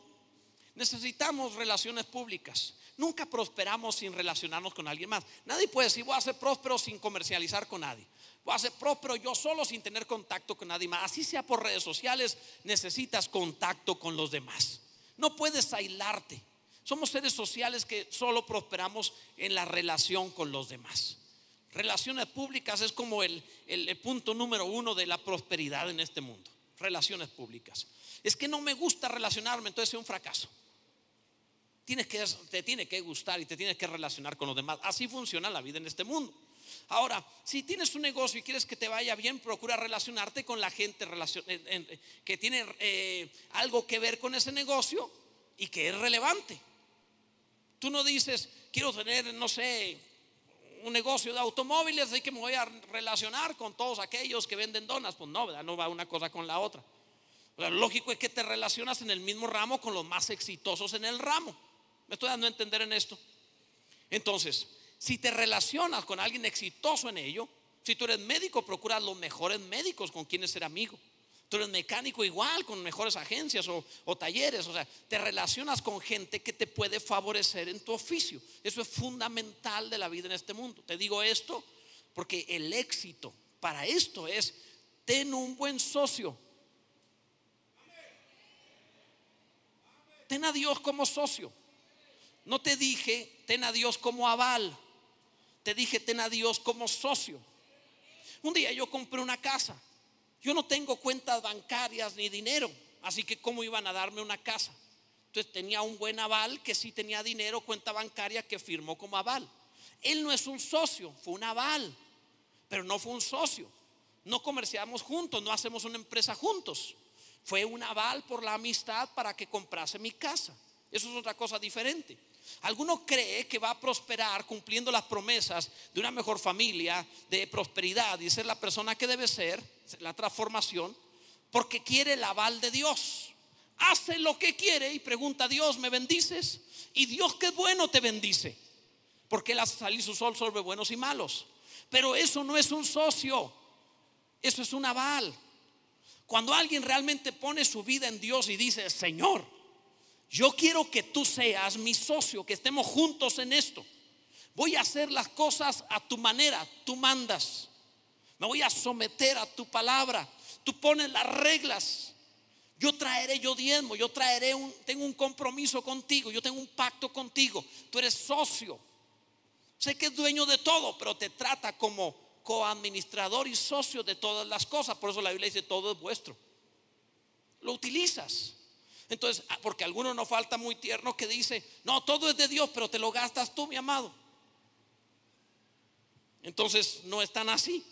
[0.74, 2.74] necesitamos relaciones públicas.
[2.98, 5.24] Nunca prosperamos sin relacionarnos con alguien más.
[5.46, 8.06] Nadie puede decir, voy a ser próspero sin comercializar con nadie.
[8.44, 11.04] Voy a ser próspero yo solo sin tener contacto con nadie más.
[11.04, 14.82] Así sea por redes sociales, necesitas contacto con los demás.
[15.18, 16.42] No puedes aislarte.
[16.84, 21.20] Somos seres sociales que solo prosperamos en la relación con los demás.
[21.74, 23.44] Relaciones públicas es como el,
[24.02, 26.50] punto número uno de la prosperidad en este mundo.
[26.80, 27.88] Relaciones públicas.
[28.24, 30.50] Es que no me gusta relacionarme, entonces es un fracaso.
[31.86, 34.80] Tienes que, te tiene que gustar y te tienes que relacionar con los demás.
[34.84, 36.34] Así funciona la vida en este mundo.
[36.90, 40.70] Ahora, si tienes un negocio y quieres que te vaya bien, procura relacionarte con la
[40.72, 41.08] gente
[42.24, 45.12] que tiene eh, algo que ver con ese negocio
[45.58, 46.60] y que es relevante.
[47.80, 50.00] Tú no dices, quiero tener, no sé,
[50.84, 54.88] un negocio de automóviles, así que me voy a relacionar con todos aquellos que venden
[54.88, 55.16] donas.
[55.16, 55.64] Pues no.
[55.64, 56.84] No va una cosa con la otra.
[57.58, 61.04] Lo lógico es que te relacionas en el mismo ramo con los más exitosos en
[61.04, 61.56] el ramo.
[62.08, 63.20] ¿Me estoy dando a entender en esto?
[64.10, 67.48] Entonces, si te relacionas con alguien exitoso en ello,
[67.84, 70.98] si tú eres médico, procura los mejores médicos con quienes ser amigo.
[71.50, 74.68] Tú eres mecánico igual, con mejores agencias o, talleres.
[74.68, 78.40] O sea, te relacionas con gente que te puede favorecer en tu oficio.
[78.64, 80.84] Eso es fundamental de la vida en este mundo.
[80.86, 81.64] Te digo esto
[82.14, 84.54] porque el éxito para esto es,
[85.06, 86.38] ten un buen socio.
[90.28, 91.52] Ten a Dios como socio.
[92.46, 94.78] No te dije, ten a Dios como aval.
[95.64, 97.40] Te dije, ten a Dios como socio.
[98.44, 99.76] Un día yo compré una casa
[100.42, 102.72] yo no tengo cuentas bancarias ni dinero,
[103.02, 104.74] así que ¿cómo iban a darme una casa?
[105.28, 109.48] Entonces tenía un buen aval que sí tenía dinero, cuenta bancaria que firmó como aval.
[110.02, 111.96] Él no es un socio, fue un aval,
[112.68, 113.70] pero no fue un socio.
[114.26, 116.96] No comerciamos juntos, no hacemos una empresa juntos.
[117.44, 120.56] Fue un aval por la amistad para que comprase mi casa.
[120.92, 122.18] Eso es otra cosa diferente.
[122.62, 128.20] Alguno cree que va a prosperar cumpliendo las promesas de una mejor familia, de prosperidad
[128.20, 129.64] y ser la persona que debe ser,
[130.00, 130.96] la transformación,
[131.52, 133.30] porque quiere el aval de Dios.
[133.78, 136.62] Hace lo que quiere y pregunta a Dios, ¿me bendices?
[136.94, 138.58] Y Dios que bueno te bendice,
[139.30, 141.46] porque Él hace salir su sol sobre buenos y malos.
[141.90, 143.54] Pero eso no es un socio,
[144.42, 145.34] eso es un aval.
[146.26, 149.46] Cuando alguien realmente pone su vida en Dios y dice, Señor,
[150.30, 153.86] yo quiero que tú seas mi socio, que estemos juntos en esto.
[154.54, 157.70] Voy a hacer las cosas a tu manera, tú mandas.
[158.38, 160.28] Me voy a someter a tu palabra.
[160.64, 162.14] Tú pones las reglas.
[162.78, 167.12] Yo traeré yo diezmo, yo traeré un tengo un compromiso contigo, yo tengo un pacto
[167.12, 167.66] contigo.
[167.90, 168.80] Tú eres socio.
[169.78, 174.48] Sé que es dueño de todo, pero te trata como coadministrador y socio de todas
[174.48, 174.98] las cosas.
[174.98, 176.36] Por eso la Biblia dice todo es vuestro.
[177.62, 178.56] Lo utilizas.
[179.10, 182.70] Entonces, ah, porque alguno no falta muy tierno que dice, no, todo es de Dios,
[182.74, 184.14] pero te lo gastas tú, mi amado.
[186.44, 187.84] Entonces, no es tan así.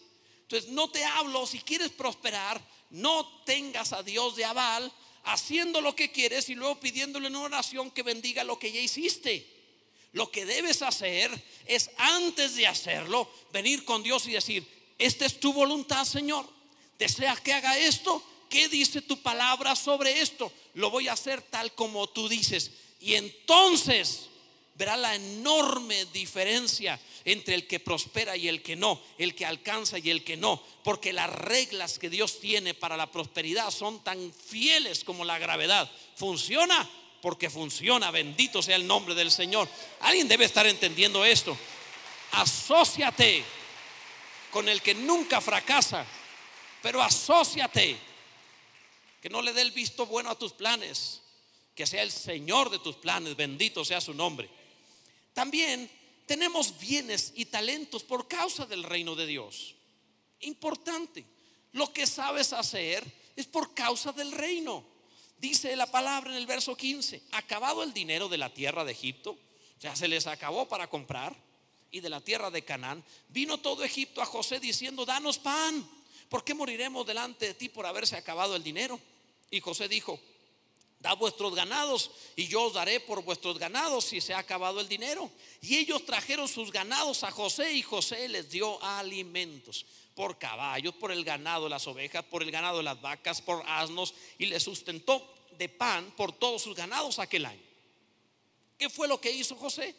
[0.44, 4.92] Entonces, no te hablo, si quieres prosperar, no tengas a Dios de aval
[5.24, 8.80] haciendo lo que quieres y luego pidiéndole en una oración que bendiga lo que ya
[8.80, 9.56] hiciste.
[10.14, 11.32] Lo que debes hacer
[11.66, 14.66] es antes de hacerlo, venir con Dios y decir,
[14.98, 16.48] esta es tu voluntad, Señor.
[16.98, 18.24] ¿Deseas que haga esto?
[18.50, 20.52] ¿Qué dice tu palabra sobre esto?
[20.74, 22.72] Lo voy a hacer tal como tú dices.
[23.00, 24.28] Y entonces
[24.76, 29.98] verá la enorme diferencia entre el que prospera y el que no, el que alcanza
[29.98, 34.32] y el que no, porque las reglas que Dios tiene para la prosperidad son tan
[34.34, 35.90] fieles como la gravedad.
[36.16, 36.88] ¿Funciona?
[37.22, 39.68] Porque funciona, bendito sea el nombre del Señor.
[40.02, 41.58] Alguien debe estar entendiendo esto.
[42.34, 43.44] Asociate
[44.52, 46.06] con el que nunca fracasa,
[46.82, 47.98] pero asociate
[49.28, 51.20] que no le dé el visto bueno a tus planes,
[51.76, 54.50] que sea el Señor de tus planes, bendito sea su nombre.
[55.34, 55.92] También
[56.26, 59.76] tenemos bienes y talentos por causa del reino de Dios.
[60.40, 61.26] Importante,
[61.74, 63.04] lo que sabes hacer
[63.36, 64.86] es por causa del reino.
[65.38, 69.32] Dice la palabra en el verso 15, acabado el dinero de la tierra de Egipto,
[69.32, 71.36] o sea, se les acabó para comprar,
[71.92, 75.86] y de la tierra de Canaán, vino todo Egipto a José diciendo, danos pan,
[76.30, 78.98] ¿por qué moriremos delante de ti por haberse acabado el dinero?
[79.50, 80.20] Y José dijo,
[81.00, 84.88] da vuestros ganados y yo os daré por vuestros ganados si se ha acabado el
[84.88, 85.30] dinero.
[85.62, 91.12] Y ellos trajeron sus ganados a José y José les dio alimentos por caballos, por
[91.12, 95.34] el ganado las ovejas, por el ganado de las vacas, por asnos y les sustentó
[95.58, 97.62] de pan por todos sus ganados aquel año.
[98.78, 99.96] ¿Qué fue lo que hizo José?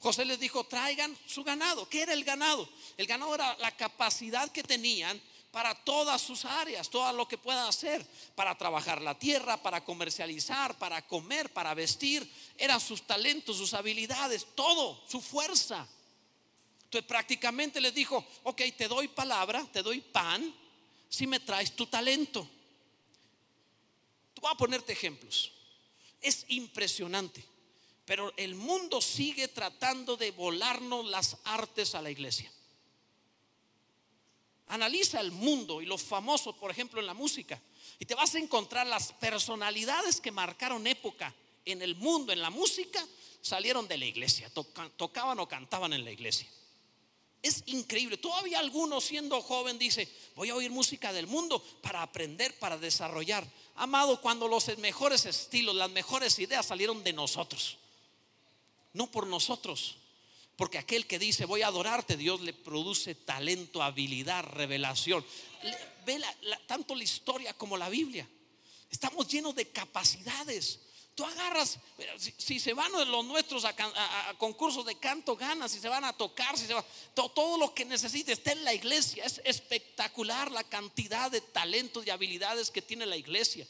[0.00, 1.88] José les dijo, traigan su ganado.
[1.88, 2.68] ¿Qué era el ganado?
[2.96, 7.66] El ganado era la capacidad que tenían para todas sus áreas, todo lo que puedan
[7.66, 13.74] hacer, para trabajar la tierra, para comercializar, para comer, para vestir, eran sus talentos, sus
[13.74, 15.88] habilidades, todo, su fuerza.
[16.84, 20.54] Entonces prácticamente les dijo, ok, te doy palabra, te doy pan,
[21.08, 22.48] si me traes tu talento.
[24.40, 25.52] Voy a ponerte ejemplos.
[26.20, 27.44] Es impresionante,
[28.04, 32.50] pero el mundo sigue tratando de volarnos las artes a la iglesia.
[34.68, 37.60] Analiza el mundo y los famosos, por ejemplo, en la música.
[37.98, 42.50] Y te vas a encontrar las personalidades que marcaron época en el mundo, en la
[42.50, 43.04] música,
[43.40, 44.50] salieron de la iglesia,
[44.96, 46.48] tocaban o cantaban en la iglesia.
[47.40, 48.16] Es increíble.
[48.16, 53.46] Todavía algunos siendo joven dice, voy a oír música del mundo para aprender, para desarrollar.
[53.76, 57.78] Amado, cuando los mejores estilos, las mejores ideas salieron de nosotros,
[58.92, 59.96] no por nosotros.
[60.58, 65.24] Porque aquel que dice voy a adorarte, Dios le produce talento, habilidad, revelación.
[66.04, 66.20] Ve
[66.66, 68.28] tanto la historia como la Biblia.
[68.90, 70.80] Estamos llenos de capacidades.
[71.14, 71.78] Tú agarras,
[72.16, 73.72] si, se van los nuestros a,
[74.36, 77.84] concursos de canto, ganas, si se van a tocar, si se va, todo, lo que
[77.84, 79.24] necesites está en la iglesia.
[79.24, 83.64] Es espectacular la cantidad de talentos y habilidades que tiene la iglesia.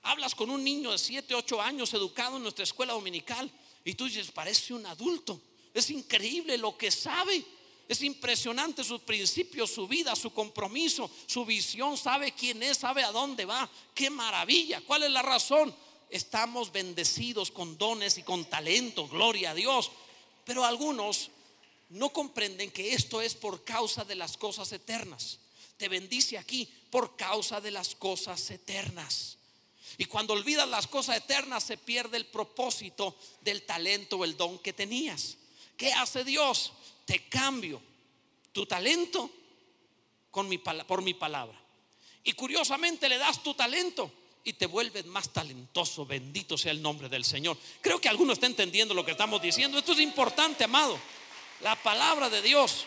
[0.00, 3.52] Hablas con un niño de 7, 8 años educado en nuestra escuela dominical
[3.84, 5.42] y tú dices, parece un adulto.
[5.74, 7.44] Es increíble lo que sabe.
[7.88, 11.96] Es impresionante sus principios, su vida, su compromiso, su visión.
[11.96, 13.68] Sabe quién es, sabe a dónde va.
[13.94, 14.80] Qué maravilla.
[14.82, 15.74] ¿Cuál es la razón?
[16.10, 19.90] estamos bendecidos con dones y con talento, gloria a Dios.
[20.44, 21.30] Pero algunos
[21.90, 25.38] no comprenden que esto es por causa de las cosas eternas.
[25.76, 29.38] Te bendice aquí por causa de las cosas eternas.
[29.96, 34.58] Y cuando olvidas las cosas eternas se pierde el propósito del talento o el don
[34.58, 35.36] que tenías.
[35.80, 36.74] ¿Qué hace Dios?
[37.06, 37.80] Te cambio
[38.52, 39.30] tu talento
[40.30, 41.58] con mi, por mi palabra.
[42.22, 44.12] Y curiosamente le das tu talento
[44.44, 46.04] y te vuelves más talentoso.
[46.04, 47.56] Bendito sea el nombre del Señor.
[47.80, 49.78] Creo que alguno está entendiendo lo que estamos diciendo.
[49.78, 50.98] Esto es importante, amado.
[51.62, 52.84] La palabra de Dios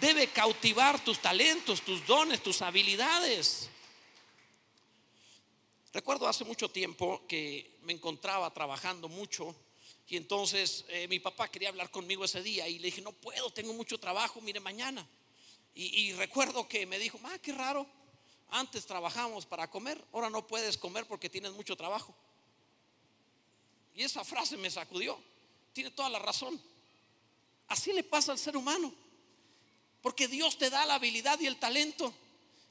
[0.00, 3.70] debe cautivar tus talentos, tus dones, tus habilidades.
[5.92, 9.54] Recuerdo hace mucho tiempo que me encontraba trabajando mucho
[10.08, 13.50] y entonces eh, mi papá quería hablar conmigo ese día y le dije, no puedo,
[13.50, 15.06] tengo mucho trabajo, mire mañana.
[15.74, 17.86] Y, recuerdo que me dijo, ah, qué raro,
[18.50, 22.12] antes trabajamos para comer, ahora no puedes comer porque tienes mucho trabajo.
[23.94, 25.16] Y esa frase me sacudió.
[25.72, 26.60] Tiene toda la razón.
[27.68, 28.92] Así le pasa al ser humano.
[30.02, 32.12] Porque Dios te da la habilidad y el talento.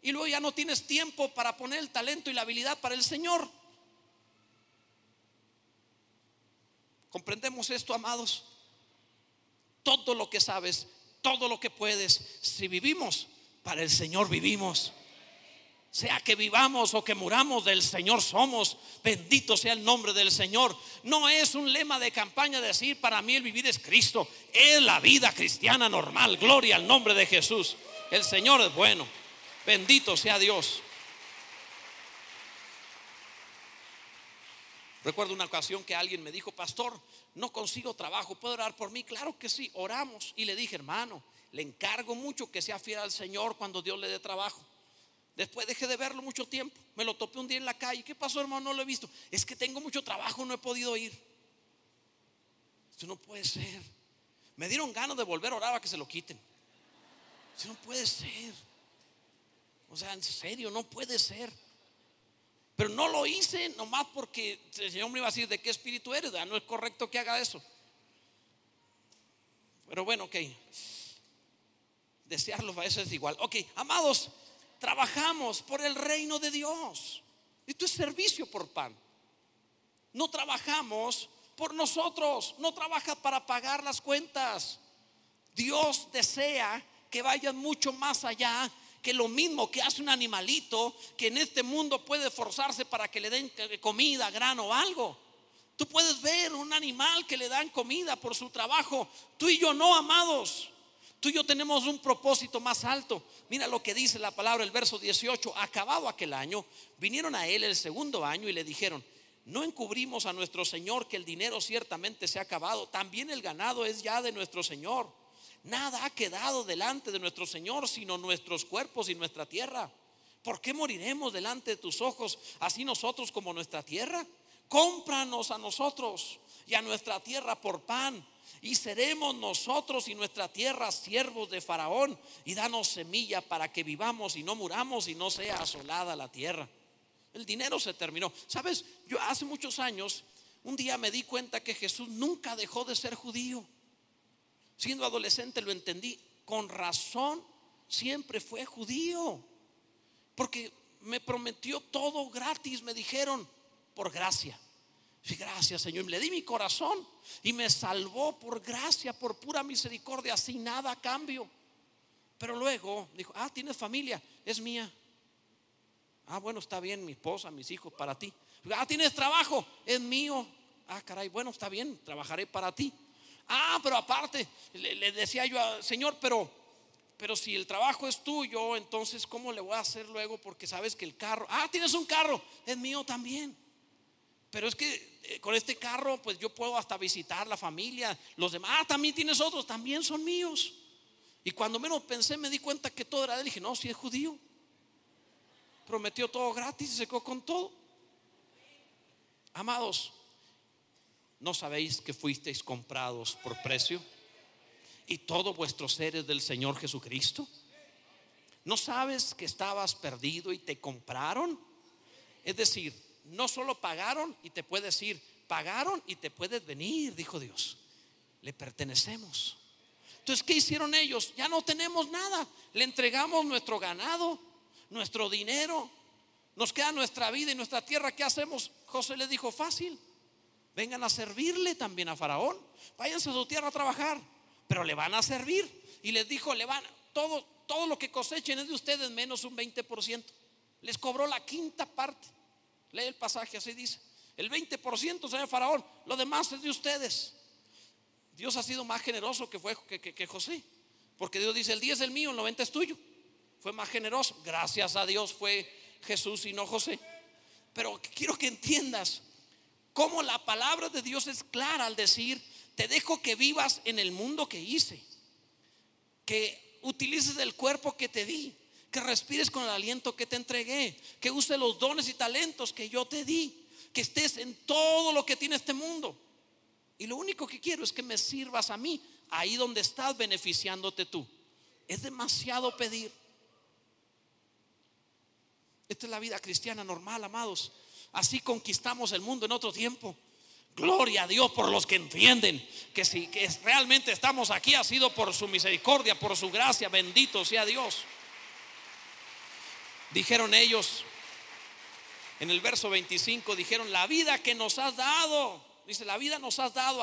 [0.02, 3.04] Y luego ya no tienes tiempo para poner el talento y la habilidad para el
[3.04, 3.50] Señor.
[7.10, 8.44] ¿Comprendemos esto, amados?
[9.84, 10.88] Todo lo que sabes,
[11.22, 13.28] todo lo que puedes, si vivimos,
[13.64, 14.94] para el Señor vivimos
[15.98, 18.78] sea que vivamos o que muramos, del Señor somos.
[19.04, 20.78] Bendito sea el nombre del Señor.
[21.02, 24.28] No es un lema de campaña decir, para mí el vivir es Cristo.
[24.54, 26.38] Es la vida cristiana normal.
[26.38, 27.78] Gloria al nombre de Jesús.
[28.12, 29.08] El Señor es bueno.
[29.66, 30.82] Bendito sea Dios.
[35.08, 37.00] Recuerdo una ocasión que alguien me dijo, pastor,
[37.34, 39.06] no consigo trabajo, ¿puedo orar por mí?
[39.06, 40.34] Claro que sí, oramos.
[40.36, 44.10] Y le dije, hermano, le encargo mucho que sea fiel al Señor cuando Dios le
[44.10, 44.62] dé trabajo.
[45.38, 46.76] Después dejé de verlo mucho tiempo.
[46.98, 48.04] Me lo topé un día en la calle.
[48.04, 48.66] ¿Qué pasó, hermano?
[48.66, 49.10] No lo he visto.
[49.32, 51.18] Es que tengo mucho trabajo, no he podido ir.
[52.92, 53.82] Esto no puede ser.
[54.58, 56.38] Me dieron ganas de volver a orar a que se lo quiten.
[57.56, 58.54] Esto no puede ser.
[59.90, 61.50] O sea, en serio, no puede ser.
[62.78, 66.14] Pero no lo hice nomás porque el Señor me iba a decir de qué espíritu
[66.14, 66.32] eres.
[66.32, 67.62] No es correcto que haga eso.
[69.90, 70.36] Pero bueno, ok.
[72.26, 73.36] Desearlo a veces es igual.
[73.40, 74.30] Ok, amados
[74.78, 77.24] trabajamos por el reino de Dios.
[77.66, 78.96] Esto es servicio por pan.
[80.14, 84.80] No trabajamos por nosotros, no trabaja para pagar las cuentas.
[85.56, 88.72] Dios desea que vayan mucho más allá
[89.08, 93.22] que lo mismo que hace un animalito que en este mundo puede forzarse para que
[93.22, 95.18] le den comida, grano o algo.
[95.78, 99.08] Tú puedes ver un animal que le dan comida por su trabajo.
[99.38, 100.68] Tú y yo no, amados.
[101.22, 103.24] Tú y yo tenemos un propósito más alto.
[103.48, 105.54] Mira lo que dice la palabra, el verso 18.
[105.56, 106.66] Acabado aquel año,
[106.98, 109.02] vinieron a él el segundo año y le dijeron,
[109.46, 112.90] no encubrimos a nuestro Señor que el dinero ciertamente se ha acabado.
[112.90, 115.10] También el ganado es ya de nuestro Señor.
[115.68, 119.92] Nada ha quedado delante de nuestro Señor sino nuestros cuerpos y nuestra tierra.
[120.42, 124.26] ¿Por qué moriremos delante de tus ojos así nosotros como nuestra tierra?
[124.70, 128.26] Cómpranos a nosotros y a nuestra tierra por pan
[128.62, 134.38] y seremos nosotros y nuestra tierra siervos de Faraón y danos semilla para que vivamos
[134.38, 136.68] y no muramos y no sea asolada la tierra.
[137.34, 138.32] El dinero se terminó.
[138.48, 140.24] Sabes, yo hace muchos años,
[140.64, 143.66] un día me di cuenta que Jesús nunca dejó de ser judío.
[144.78, 146.20] Siendo adolescente lo entendí.
[146.46, 147.44] Con razón
[147.88, 149.44] siempre fue judío.
[150.36, 150.72] Porque
[151.02, 153.48] me prometió todo gratis, me dijeron,
[153.96, 154.58] por gracia.
[155.38, 156.06] Gracias, Señor.
[156.06, 157.06] Y le di mi corazón
[157.44, 161.50] y me salvó por gracia, por pura misericordia, sin nada a cambio.
[162.38, 164.90] Pero luego dijo, ah, tienes familia, es mía.
[166.28, 168.32] Ah, bueno, está bien, mi esposa, mis hijos, para ti.
[168.76, 170.46] Ah, tienes trabajo, es mío.
[170.88, 172.94] Ah, caray, bueno, está bien, trabajaré para ti.
[173.48, 176.50] Ah, pero aparte, le, decía yo, Señor, pero,
[177.16, 180.38] pero si el trabajo es tuyo, entonces ¿cómo le voy a hacer luego?
[180.38, 183.56] Porque sabes que el carro, ah, tienes un carro, es mío también.
[184.50, 188.52] Pero es que eh, con este carro, pues yo puedo hasta visitar la familia, los
[188.52, 190.74] demás, ah, también tienes otros, también son míos.
[191.44, 193.46] Y cuando menos pensé, me di cuenta que todo era de él.
[193.46, 194.38] Dije, no, si es judío.
[195.86, 197.72] Prometió todo gratis y se quedó con todo.
[199.54, 200.12] Amados,
[201.40, 204.02] ¿no sabéis que fuisteis comprados por precio?
[205.08, 207.48] Y todo vuestro ser es del Señor Jesucristo.
[208.66, 211.60] ¿No sabes que estabas perdido y te compraron?
[212.44, 212.94] Es decir,
[213.26, 217.78] no solo pagaron y te puedes ir, pagaron y te puedes venir, dijo Dios.
[218.42, 219.58] Le pertenecemos.
[220.20, 221.34] Entonces, ¿qué hicieron ellos?
[221.38, 222.46] Ya no tenemos nada.
[222.74, 224.38] Le entregamos nuestro ganado,
[224.90, 225.90] nuestro dinero,
[226.58, 228.12] nos queda nuestra vida y nuestra tierra.
[228.14, 228.72] ¿Qué hacemos?
[228.88, 229.98] José le dijo, fácil.
[230.78, 232.56] Vengan a servirle también a Faraón.
[233.00, 234.22] Váyanse a su tierra a trabajar,
[234.68, 235.66] pero le van a servir.
[236.04, 239.58] Y les dijo, le van, todo, todo lo que cosechen es de ustedes menos un
[239.58, 240.24] 20%.
[240.84, 242.28] Les cobró la quinta parte.
[242.92, 244.00] Lee el pasaje, así dice.
[244.38, 247.34] El 20% señor Faraón, lo demás es de ustedes.
[248.36, 250.62] Dios ha sido más generoso que, fue, que, José.
[251.18, 252.96] Porque Dios dice, el 10 es el mío, el 90 es tuyo.
[253.62, 254.40] Fue más generoso.
[254.46, 255.68] Gracias a Dios fue
[256.04, 257.00] Jesús y no José.
[257.74, 259.24] Pero quiero que entiendas
[259.98, 262.40] cómo la palabra de Dios es clara al decir,
[262.76, 265.02] te dejo que vivas en el mundo que hice.
[266.24, 268.54] Que utilices el cuerpo que te di.
[268.92, 270.96] Que respires con el aliento que te entregué.
[271.20, 273.66] Que use los dones y talentos que yo te di.
[273.92, 276.16] Que estés en todo lo que tiene este mundo
[276.98, 281.06] y lo único que quiero es que me sirvas a mí ahí donde estás beneficiándote
[281.06, 281.28] tú.
[281.88, 283.12] Es demasiado pedir.
[285.88, 287.72] Esta es la vida cristiana normal, amados.
[288.14, 290.16] Así conquistamos el mundo en otro tiempo.
[290.76, 295.12] Gloria a Dios por los que entienden que si que realmente estamos aquí ha sido
[295.14, 296.90] por su misericordia, por su gracia.
[296.90, 298.04] Bendito sea Dios.
[300.12, 301.04] Dijeron ellos
[302.40, 306.60] en el verso 25, dijeron, la vida que nos has dado Dice, la vida nos
[306.60, 307.02] has dado,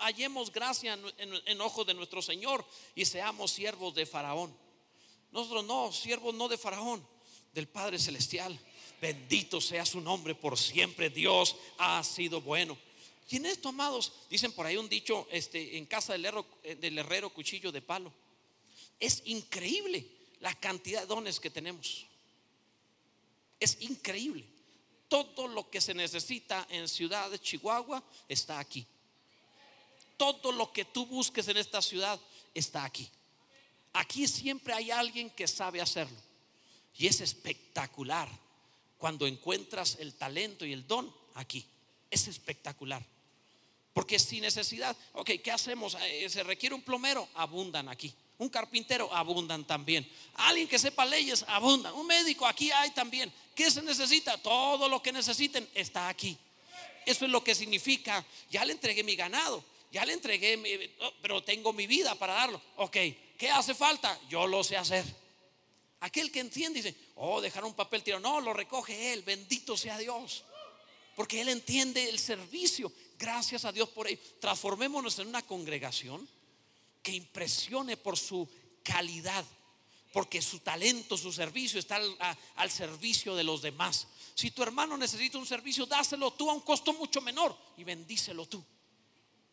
[0.00, 2.66] hallemos gracia en, en, ojos de nuestro Señor
[2.96, 4.52] y seamos siervos de Faraón.
[5.30, 7.06] Nosotros no, siervos no de Faraón,
[7.52, 8.58] del Padre Celestial.
[9.00, 11.10] Bendito sea su nombre por siempre.
[11.10, 12.78] Dios ha sido bueno.
[13.28, 16.26] Y en esto, amados, dicen por ahí un dicho, este, en casa del,
[16.62, 18.12] eh, del herrero cuchillo de palo.
[19.00, 20.06] Es increíble
[20.40, 22.06] la cantidad de dones que tenemos.
[23.58, 24.44] Es increíble.
[25.08, 28.86] Todo lo que se necesita en Ciudad de Chihuahua está aquí.
[30.16, 32.18] Todo lo que tú busques en esta ciudad
[32.54, 33.08] está aquí.
[33.92, 36.16] Aquí siempre hay alguien que sabe hacerlo.
[36.96, 38.28] Y es espectacular
[38.98, 41.66] cuando encuentras el talento y el don aquí.
[42.10, 43.04] Es espectacular.
[43.92, 45.96] Porque sin necesidad, ok, ¿qué hacemos?
[46.02, 47.28] Eh, ¿Se requiere un plomero?
[47.34, 48.14] Abundan aquí.
[48.38, 50.06] Un carpintero, abundan también.
[50.34, 51.94] Alguien que sepa leyes, abundan.
[51.94, 53.32] Un médico, aquí hay también.
[53.54, 54.36] ¿Qué se necesita?
[54.36, 56.36] Todo lo que necesiten está aquí.
[57.06, 61.42] Eso es lo que significa, ya le entregué mi ganado, ya le entregué, oh, pero
[61.42, 62.60] tengo mi vida para darlo.
[62.76, 62.96] Ok,
[63.38, 64.18] ¿qué hace falta?
[64.28, 65.04] Yo lo sé hacer.
[66.00, 68.20] Aquel que entiende dice, oh, dejar un papel tirado.
[68.20, 70.44] No, lo recoge él, bendito sea Dios.
[71.14, 72.92] Porque él entiende el servicio.
[73.18, 74.20] Gracias a Dios por ello.
[74.40, 76.28] Transformémonos en una congregación
[77.02, 78.48] que impresione por su
[78.82, 79.44] calidad,
[80.12, 82.00] porque su talento, su servicio está
[82.56, 84.08] al, servicio de los demás.
[84.34, 88.46] Si tu hermano necesita un servicio, dáselo tú a un costo mucho menor y bendícelo
[88.46, 88.62] tú.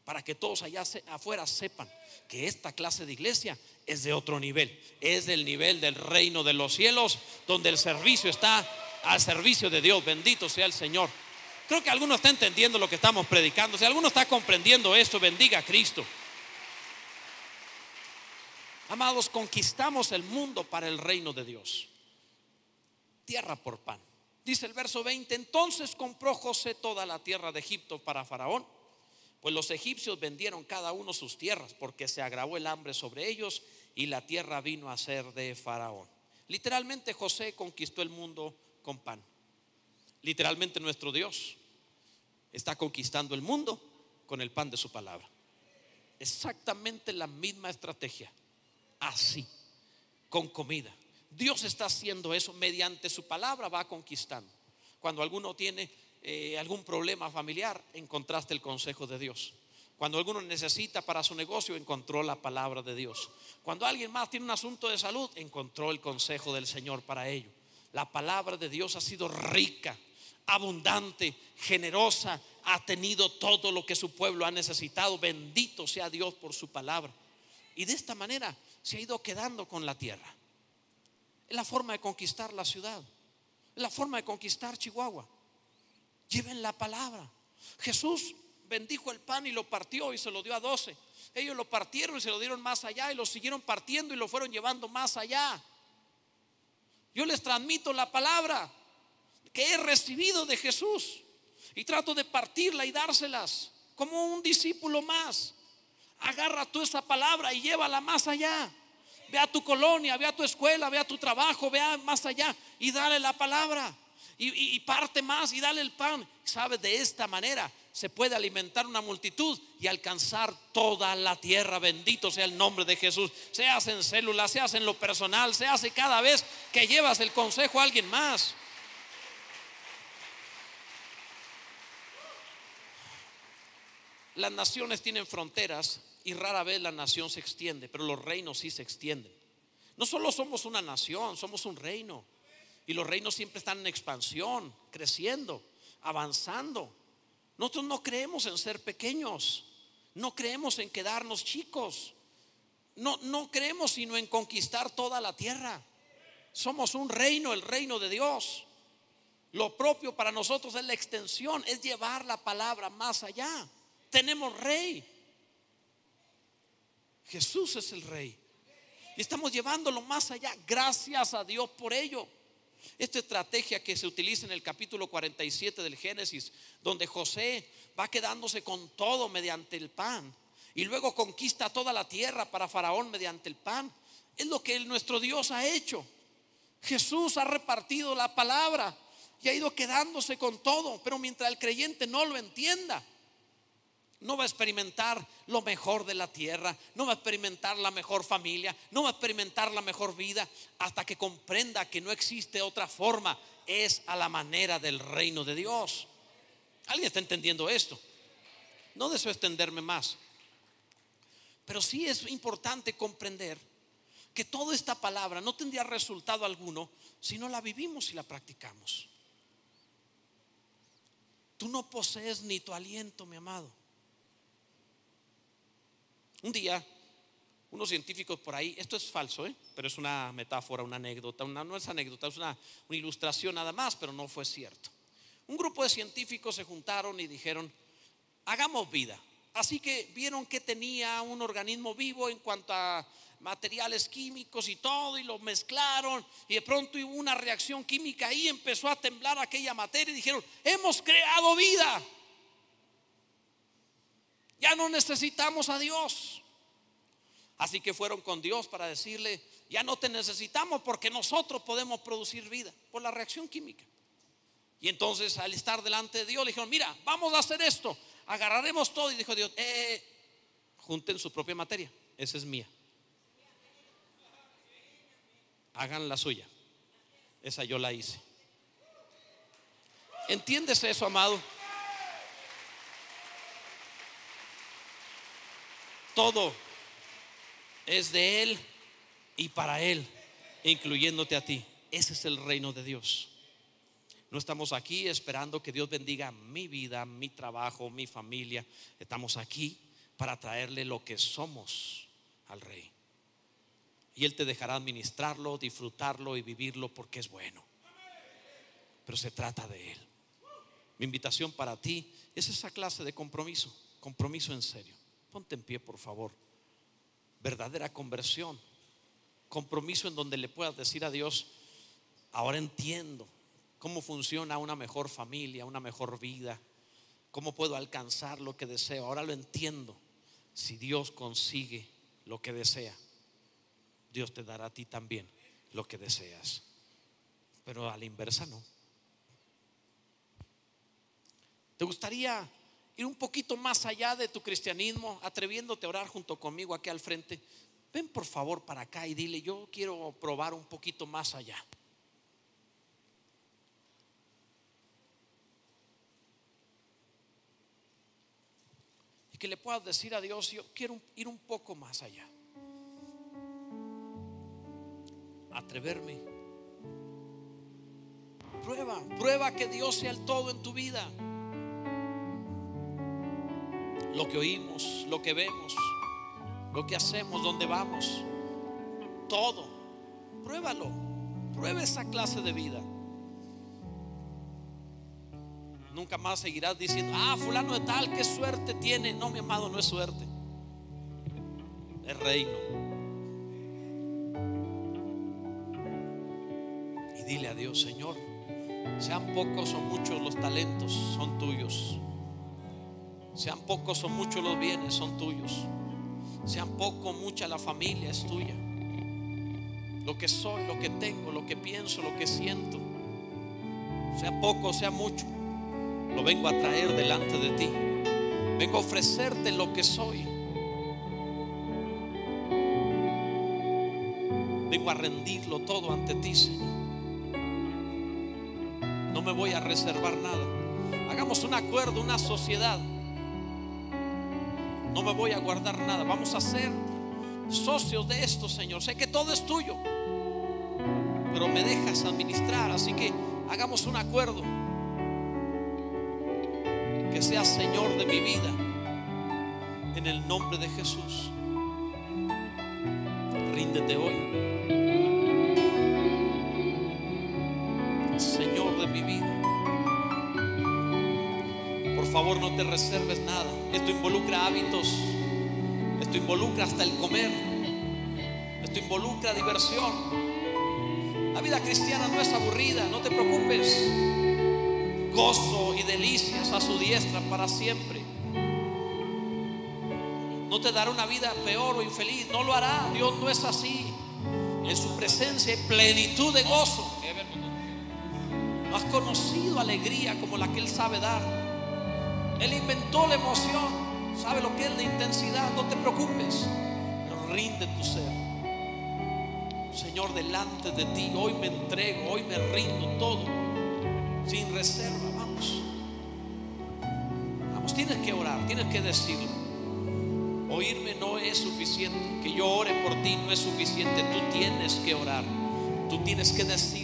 [0.06, 1.89] Para que todos allá afuera sepan
[2.28, 4.78] que esta clase de iglesia es de otro nivel.
[4.99, 8.68] Es del nivel del reino de los cielos, donde el servicio está
[9.04, 10.04] al servicio de Dios.
[10.04, 11.10] Bendito sea el Señor.
[11.68, 13.78] Creo que alguno está entendiendo lo que estamos predicando.
[13.78, 16.04] Si alguno está comprendiendo esto, bendiga a Cristo.
[18.89, 21.88] Amados, conquistamos el mundo para el reino de Dios.
[23.26, 23.99] Tierra por pan.
[24.43, 28.66] Dice el verso 20, entonces compró José toda la tierra de Egipto para Faraón,
[29.44, 33.62] pues los egipcios vendieron cada uno sus tierras porque se agravó el hambre sobre ellos
[33.94, 36.08] y la tierra vino a ser de Faraón.
[36.48, 39.22] Literalmente José conquistó el mundo con pan.
[40.22, 41.58] Literalmente nuestro Dios
[42.54, 43.82] está conquistando el mundo
[44.28, 45.30] con el pan de su palabra.
[46.20, 48.32] Exactamente la misma estrategia
[49.02, 49.46] así,
[50.30, 50.96] con comida.
[51.30, 54.50] Dios está haciendo eso mediante su palabra, va conquistando.
[55.02, 55.91] Cuando alguno tiene
[56.24, 59.53] eh, algún problema familiar, encontraste el consejo de Dios.
[59.97, 63.30] Cuando alguno necesita para su negocio, encontró la palabra de Dios.
[63.61, 67.49] Cuando alguien más tiene un asunto de salud, encontró el consejo del Señor para ello.
[67.91, 69.97] La palabra de Dios ha sido rica,
[70.47, 75.19] abundante, generosa, ha tenido todo lo que su pueblo ha necesitado.
[75.19, 77.13] Bendito sea Dios por su palabra.
[77.76, 80.36] Y de esta manera se ha ido quedando con la tierra.
[81.47, 83.01] Es la forma de conquistar la ciudad.
[83.76, 85.28] Es la forma de conquistar Chihuahua.
[86.34, 87.29] Lleven la palabra.
[87.79, 88.34] Jesús
[88.65, 90.97] bendijo el pan y lo partió y se lo dio a doce.
[91.36, 94.27] Ellos lo partieron y se lo dieron más allá y lo siguieron partiendo y lo
[94.27, 95.61] fueron llevando más allá.
[97.13, 98.67] Yo les transmito la palabra
[99.51, 101.21] que he recibido de Jesús
[101.75, 105.53] y trato de partirla y dárselas como un discípulo más.
[106.21, 108.71] Agarra tú esa palabra y llévala más allá.
[109.29, 112.55] Ve a tu colonia, ve a tu escuela, ve a tu trabajo, ve más allá
[112.79, 113.95] y dale la palabra.
[114.50, 116.28] Y, parte más y dale el pan.
[116.44, 116.82] ¿Sabes?
[116.82, 121.80] De esta manera se puede alimentar una multitud y alcanzar toda la tierra.
[121.80, 123.32] Bendito sea el nombre de Jesús.
[123.52, 127.20] Se hace en células, se hace en lo personal, se hace cada vez que llevas
[127.20, 128.56] el consejo a alguien más.
[134.36, 138.72] Las naciones tienen fronteras y rara vez la nación se extiende, pero los reinos sí
[138.72, 139.32] se extienden.
[139.96, 142.26] No solo somos una nación, somos un reino.
[142.86, 145.61] Y los reinos siempre están en expansión, creciendo,
[146.01, 146.93] avanzando.
[147.57, 149.65] Nosotros no creemos en ser pequeños,
[150.15, 152.13] no creemos en quedarnos chicos,
[152.95, 155.81] no, no creemos sino en conquistar toda la tierra.
[156.51, 158.65] Somos un reino, el reino de Dios.
[159.53, 163.67] Lo propio para nosotros es la extensión, es llevar la palabra más allá.
[164.09, 165.03] Tenemos rey.
[167.27, 168.38] Jesús es el rey.
[169.15, 170.55] Y estamos llevándolo más allá.
[170.67, 172.27] Gracias a Dios por ello.
[172.97, 177.67] Esta estrategia que se utiliza en el capítulo 47 del Génesis, donde José
[177.99, 180.34] va quedándose con todo mediante el pan
[180.75, 183.91] y luego conquista toda la tierra para Faraón mediante el pan,
[184.36, 186.05] es lo que nuestro Dios ha hecho.
[186.81, 188.97] Jesús ha repartido la palabra
[189.41, 193.03] y ha ido quedándose con todo, pero mientras el creyente no lo entienda,
[194.24, 198.24] no va a experimentar lo mejor de la tierra, no va a experimentar la mejor
[198.24, 200.47] familia, no va a experimentar la mejor vida
[200.80, 205.55] hasta que comprenda que no existe otra forma, es a la manera del reino de
[205.55, 206.07] Dios.
[206.88, 207.99] ¿Alguien está entendiendo esto?
[208.95, 210.17] No deseo extenderme más,
[211.65, 213.57] pero sí es importante comprender
[214.34, 219.07] que toda esta palabra no tendría resultado alguno si no la vivimos y la practicamos.
[221.57, 223.82] Tú no posees ni tu aliento, mi amado.
[226.44, 226.86] Un día,
[227.72, 229.56] unos científicos por ahí, esto es falso, ¿eh?
[229.74, 232.58] pero es una metáfora, una anécdota, una, no es anécdota, es una,
[232.89, 234.89] ilustración nada más, pero no fue cierto.
[235.48, 237.72] Un grupo de científicos se juntaron y dijeron,
[238.44, 239.18] hagamos vida.
[239.54, 243.08] Así que vieron que tenía un organismo vivo en cuanto a
[243.39, 248.50] materiales químicos y todo, y lo mezclaron, y de pronto hubo una reacción química y
[248.50, 252.04] empezó a temblar aquella materia y dijeron, hemos creado vida.
[254.64, 256.41] Ya no necesitamos a Dios.
[257.57, 262.47] Así que fueron con Dios para decirle, ya no te necesitamos porque nosotros podemos producir
[262.47, 263.84] vida por la reacción química.
[264.80, 268.93] Y entonces al estar delante de Dios le dijeron, mira, vamos a hacer esto, agarraremos
[268.93, 269.11] todo.
[269.11, 270.01] Y dijo Dios, eh,
[270.78, 272.66] junten su propia materia, esa es mía.
[275.74, 276.47] Hagan la suya,
[277.41, 278.18] esa yo la hice.
[280.30, 281.38] ¿Entiendes eso, amado?
[286.16, 286.53] Todo
[287.86, 288.59] es de Él
[289.36, 290.05] y para Él,
[290.64, 291.66] incluyéndote a ti.
[291.91, 293.30] Ese es el reino de Dios.
[294.30, 298.66] No estamos aquí esperando que Dios bendiga mi vida, mi trabajo, mi familia.
[298.99, 299.80] Estamos aquí
[300.18, 302.07] para traerle lo que somos
[302.47, 302.91] al Rey.
[304.16, 307.64] Y Él te dejará administrarlo, disfrutarlo y vivirlo porque es bueno.
[309.05, 309.99] Pero se trata de Él.
[310.97, 314.95] Mi invitación para ti es esa clase de compromiso, compromiso en serio.
[315.34, 316.31] Ponte en pie, por favor.
[317.41, 318.59] Verdadera conversión.
[319.49, 321.47] Compromiso en donde le puedas decir a Dios,
[322.34, 323.27] ahora entiendo
[323.79, 326.61] cómo funciona una mejor familia, una mejor vida,
[327.31, 329.07] cómo puedo alcanzar lo que deseo.
[329.07, 329.97] Ahora lo entiendo.
[330.53, 331.89] Si Dios consigue
[332.25, 332.95] lo que desea,
[334.13, 335.27] Dios te dará a ti también
[335.71, 336.61] lo que deseas.
[337.65, 338.63] Pero a la inversa no.
[341.75, 342.47] ¿Te gustaría
[342.96, 347.00] ir un poquito más allá de tu cristianismo, atreviéndote a orar junto conmigo aquí al
[347.00, 347.41] frente,
[347.91, 351.58] ven por favor para acá y dile, yo quiero probar un poquito más allá.
[359.32, 362.28] Y que le puedas decir a Dios, yo quiero ir un poco más allá.
[365.52, 366.22] Atreverme.
[368.64, 371.12] Prueba Prueba, que Dios sea el todo en tu vida.
[374.16, 375.76] Lo que oímos, lo que vemos,
[376.74, 378.24] lo que hacemos, donde vamos,
[379.28, 379.66] todo.
[380.43, 380.91] Pruébalo.
[381.53, 382.82] Prueba esa clase de vida.
[385.93, 389.14] Nunca más seguirás diciendo, ah, fulano de tal, qué suerte tiene.
[389.14, 390.26] No, mi amado, no es suerte.
[392.05, 392.51] Es reino.
[397.20, 398.18] Y dile a Dios, Señor,
[398.97, 401.99] sean pocos o muchos los talentos, son tuyos.
[403.36, 405.65] Sean pocos o muchos los bienes, son tuyos.
[406.45, 408.53] Sean poco o mucha la familia es tuya.
[410.05, 412.77] Lo que soy, lo que tengo, lo que pienso, lo que siento.
[414.19, 415.25] Sea poco o sea mucho.
[416.15, 417.69] Lo vengo a traer delante de ti.
[418.59, 420.25] Vengo a ofrecerte lo que soy.
[424.69, 426.67] Vengo a rendirlo todo ante ti, Señor.
[429.11, 430.45] No me voy a reservar nada.
[431.09, 432.79] Hagamos un acuerdo, una sociedad.
[434.94, 436.04] No me voy a guardar nada.
[436.04, 436.72] Vamos a ser
[437.50, 438.82] socios de esto, Señor.
[438.82, 439.76] Sé que todo es tuyo,
[441.34, 442.72] pero me dejas administrar.
[442.72, 443.12] Así que
[443.50, 444.41] hagamos un acuerdo.
[447.12, 448.52] Que seas Señor de mi vida.
[449.96, 451.32] En el nombre de Jesús.
[453.54, 454.43] Ríndete hoy.
[462.24, 463.51] Favor, no te reserves nada.
[463.74, 464.88] Esto involucra hábitos.
[465.99, 467.30] Esto involucra hasta el comer.
[468.63, 469.91] Esto involucra diversión.
[471.34, 473.91] La vida cristiana no es aburrida, no te preocupes.
[475.13, 478.01] Gozo y delicias a su diestra para siempre.
[480.49, 482.89] No te dará una vida peor o infeliz, no lo hará.
[482.93, 483.88] Dios no es así.
[484.63, 486.89] En su presencia hay plenitud de gozo.
[488.69, 491.43] No has conocido alegría como la que Él sabe dar.
[492.44, 493.72] Él inventó la emoción.
[494.22, 495.50] Sabe lo que es la intensidad.
[495.56, 496.46] No te preocupes.
[497.08, 498.12] Pero rinde tu ser.
[499.74, 501.12] Señor, delante de ti.
[501.16, 502.12] Hoy me entrego.
[502.12, 503.24] Hoy me rindo todo.
[504.28, 505.10] Sin reserva.
[505.16, 505.62] Vamos.
[507.54, 507.74] Vamos.
[507.74, 508.46] Tienes que orar.
[508.46, 509.32] Tienes que decirlo.
[510.50, 512.22] Oírme no es suficiente.
[512.22, 514.04] Que yo ore por ti no es suficiente.
[514.04, 515.24] Tú tienes que orar.
[515.89, 516.82] Tú tienes que decir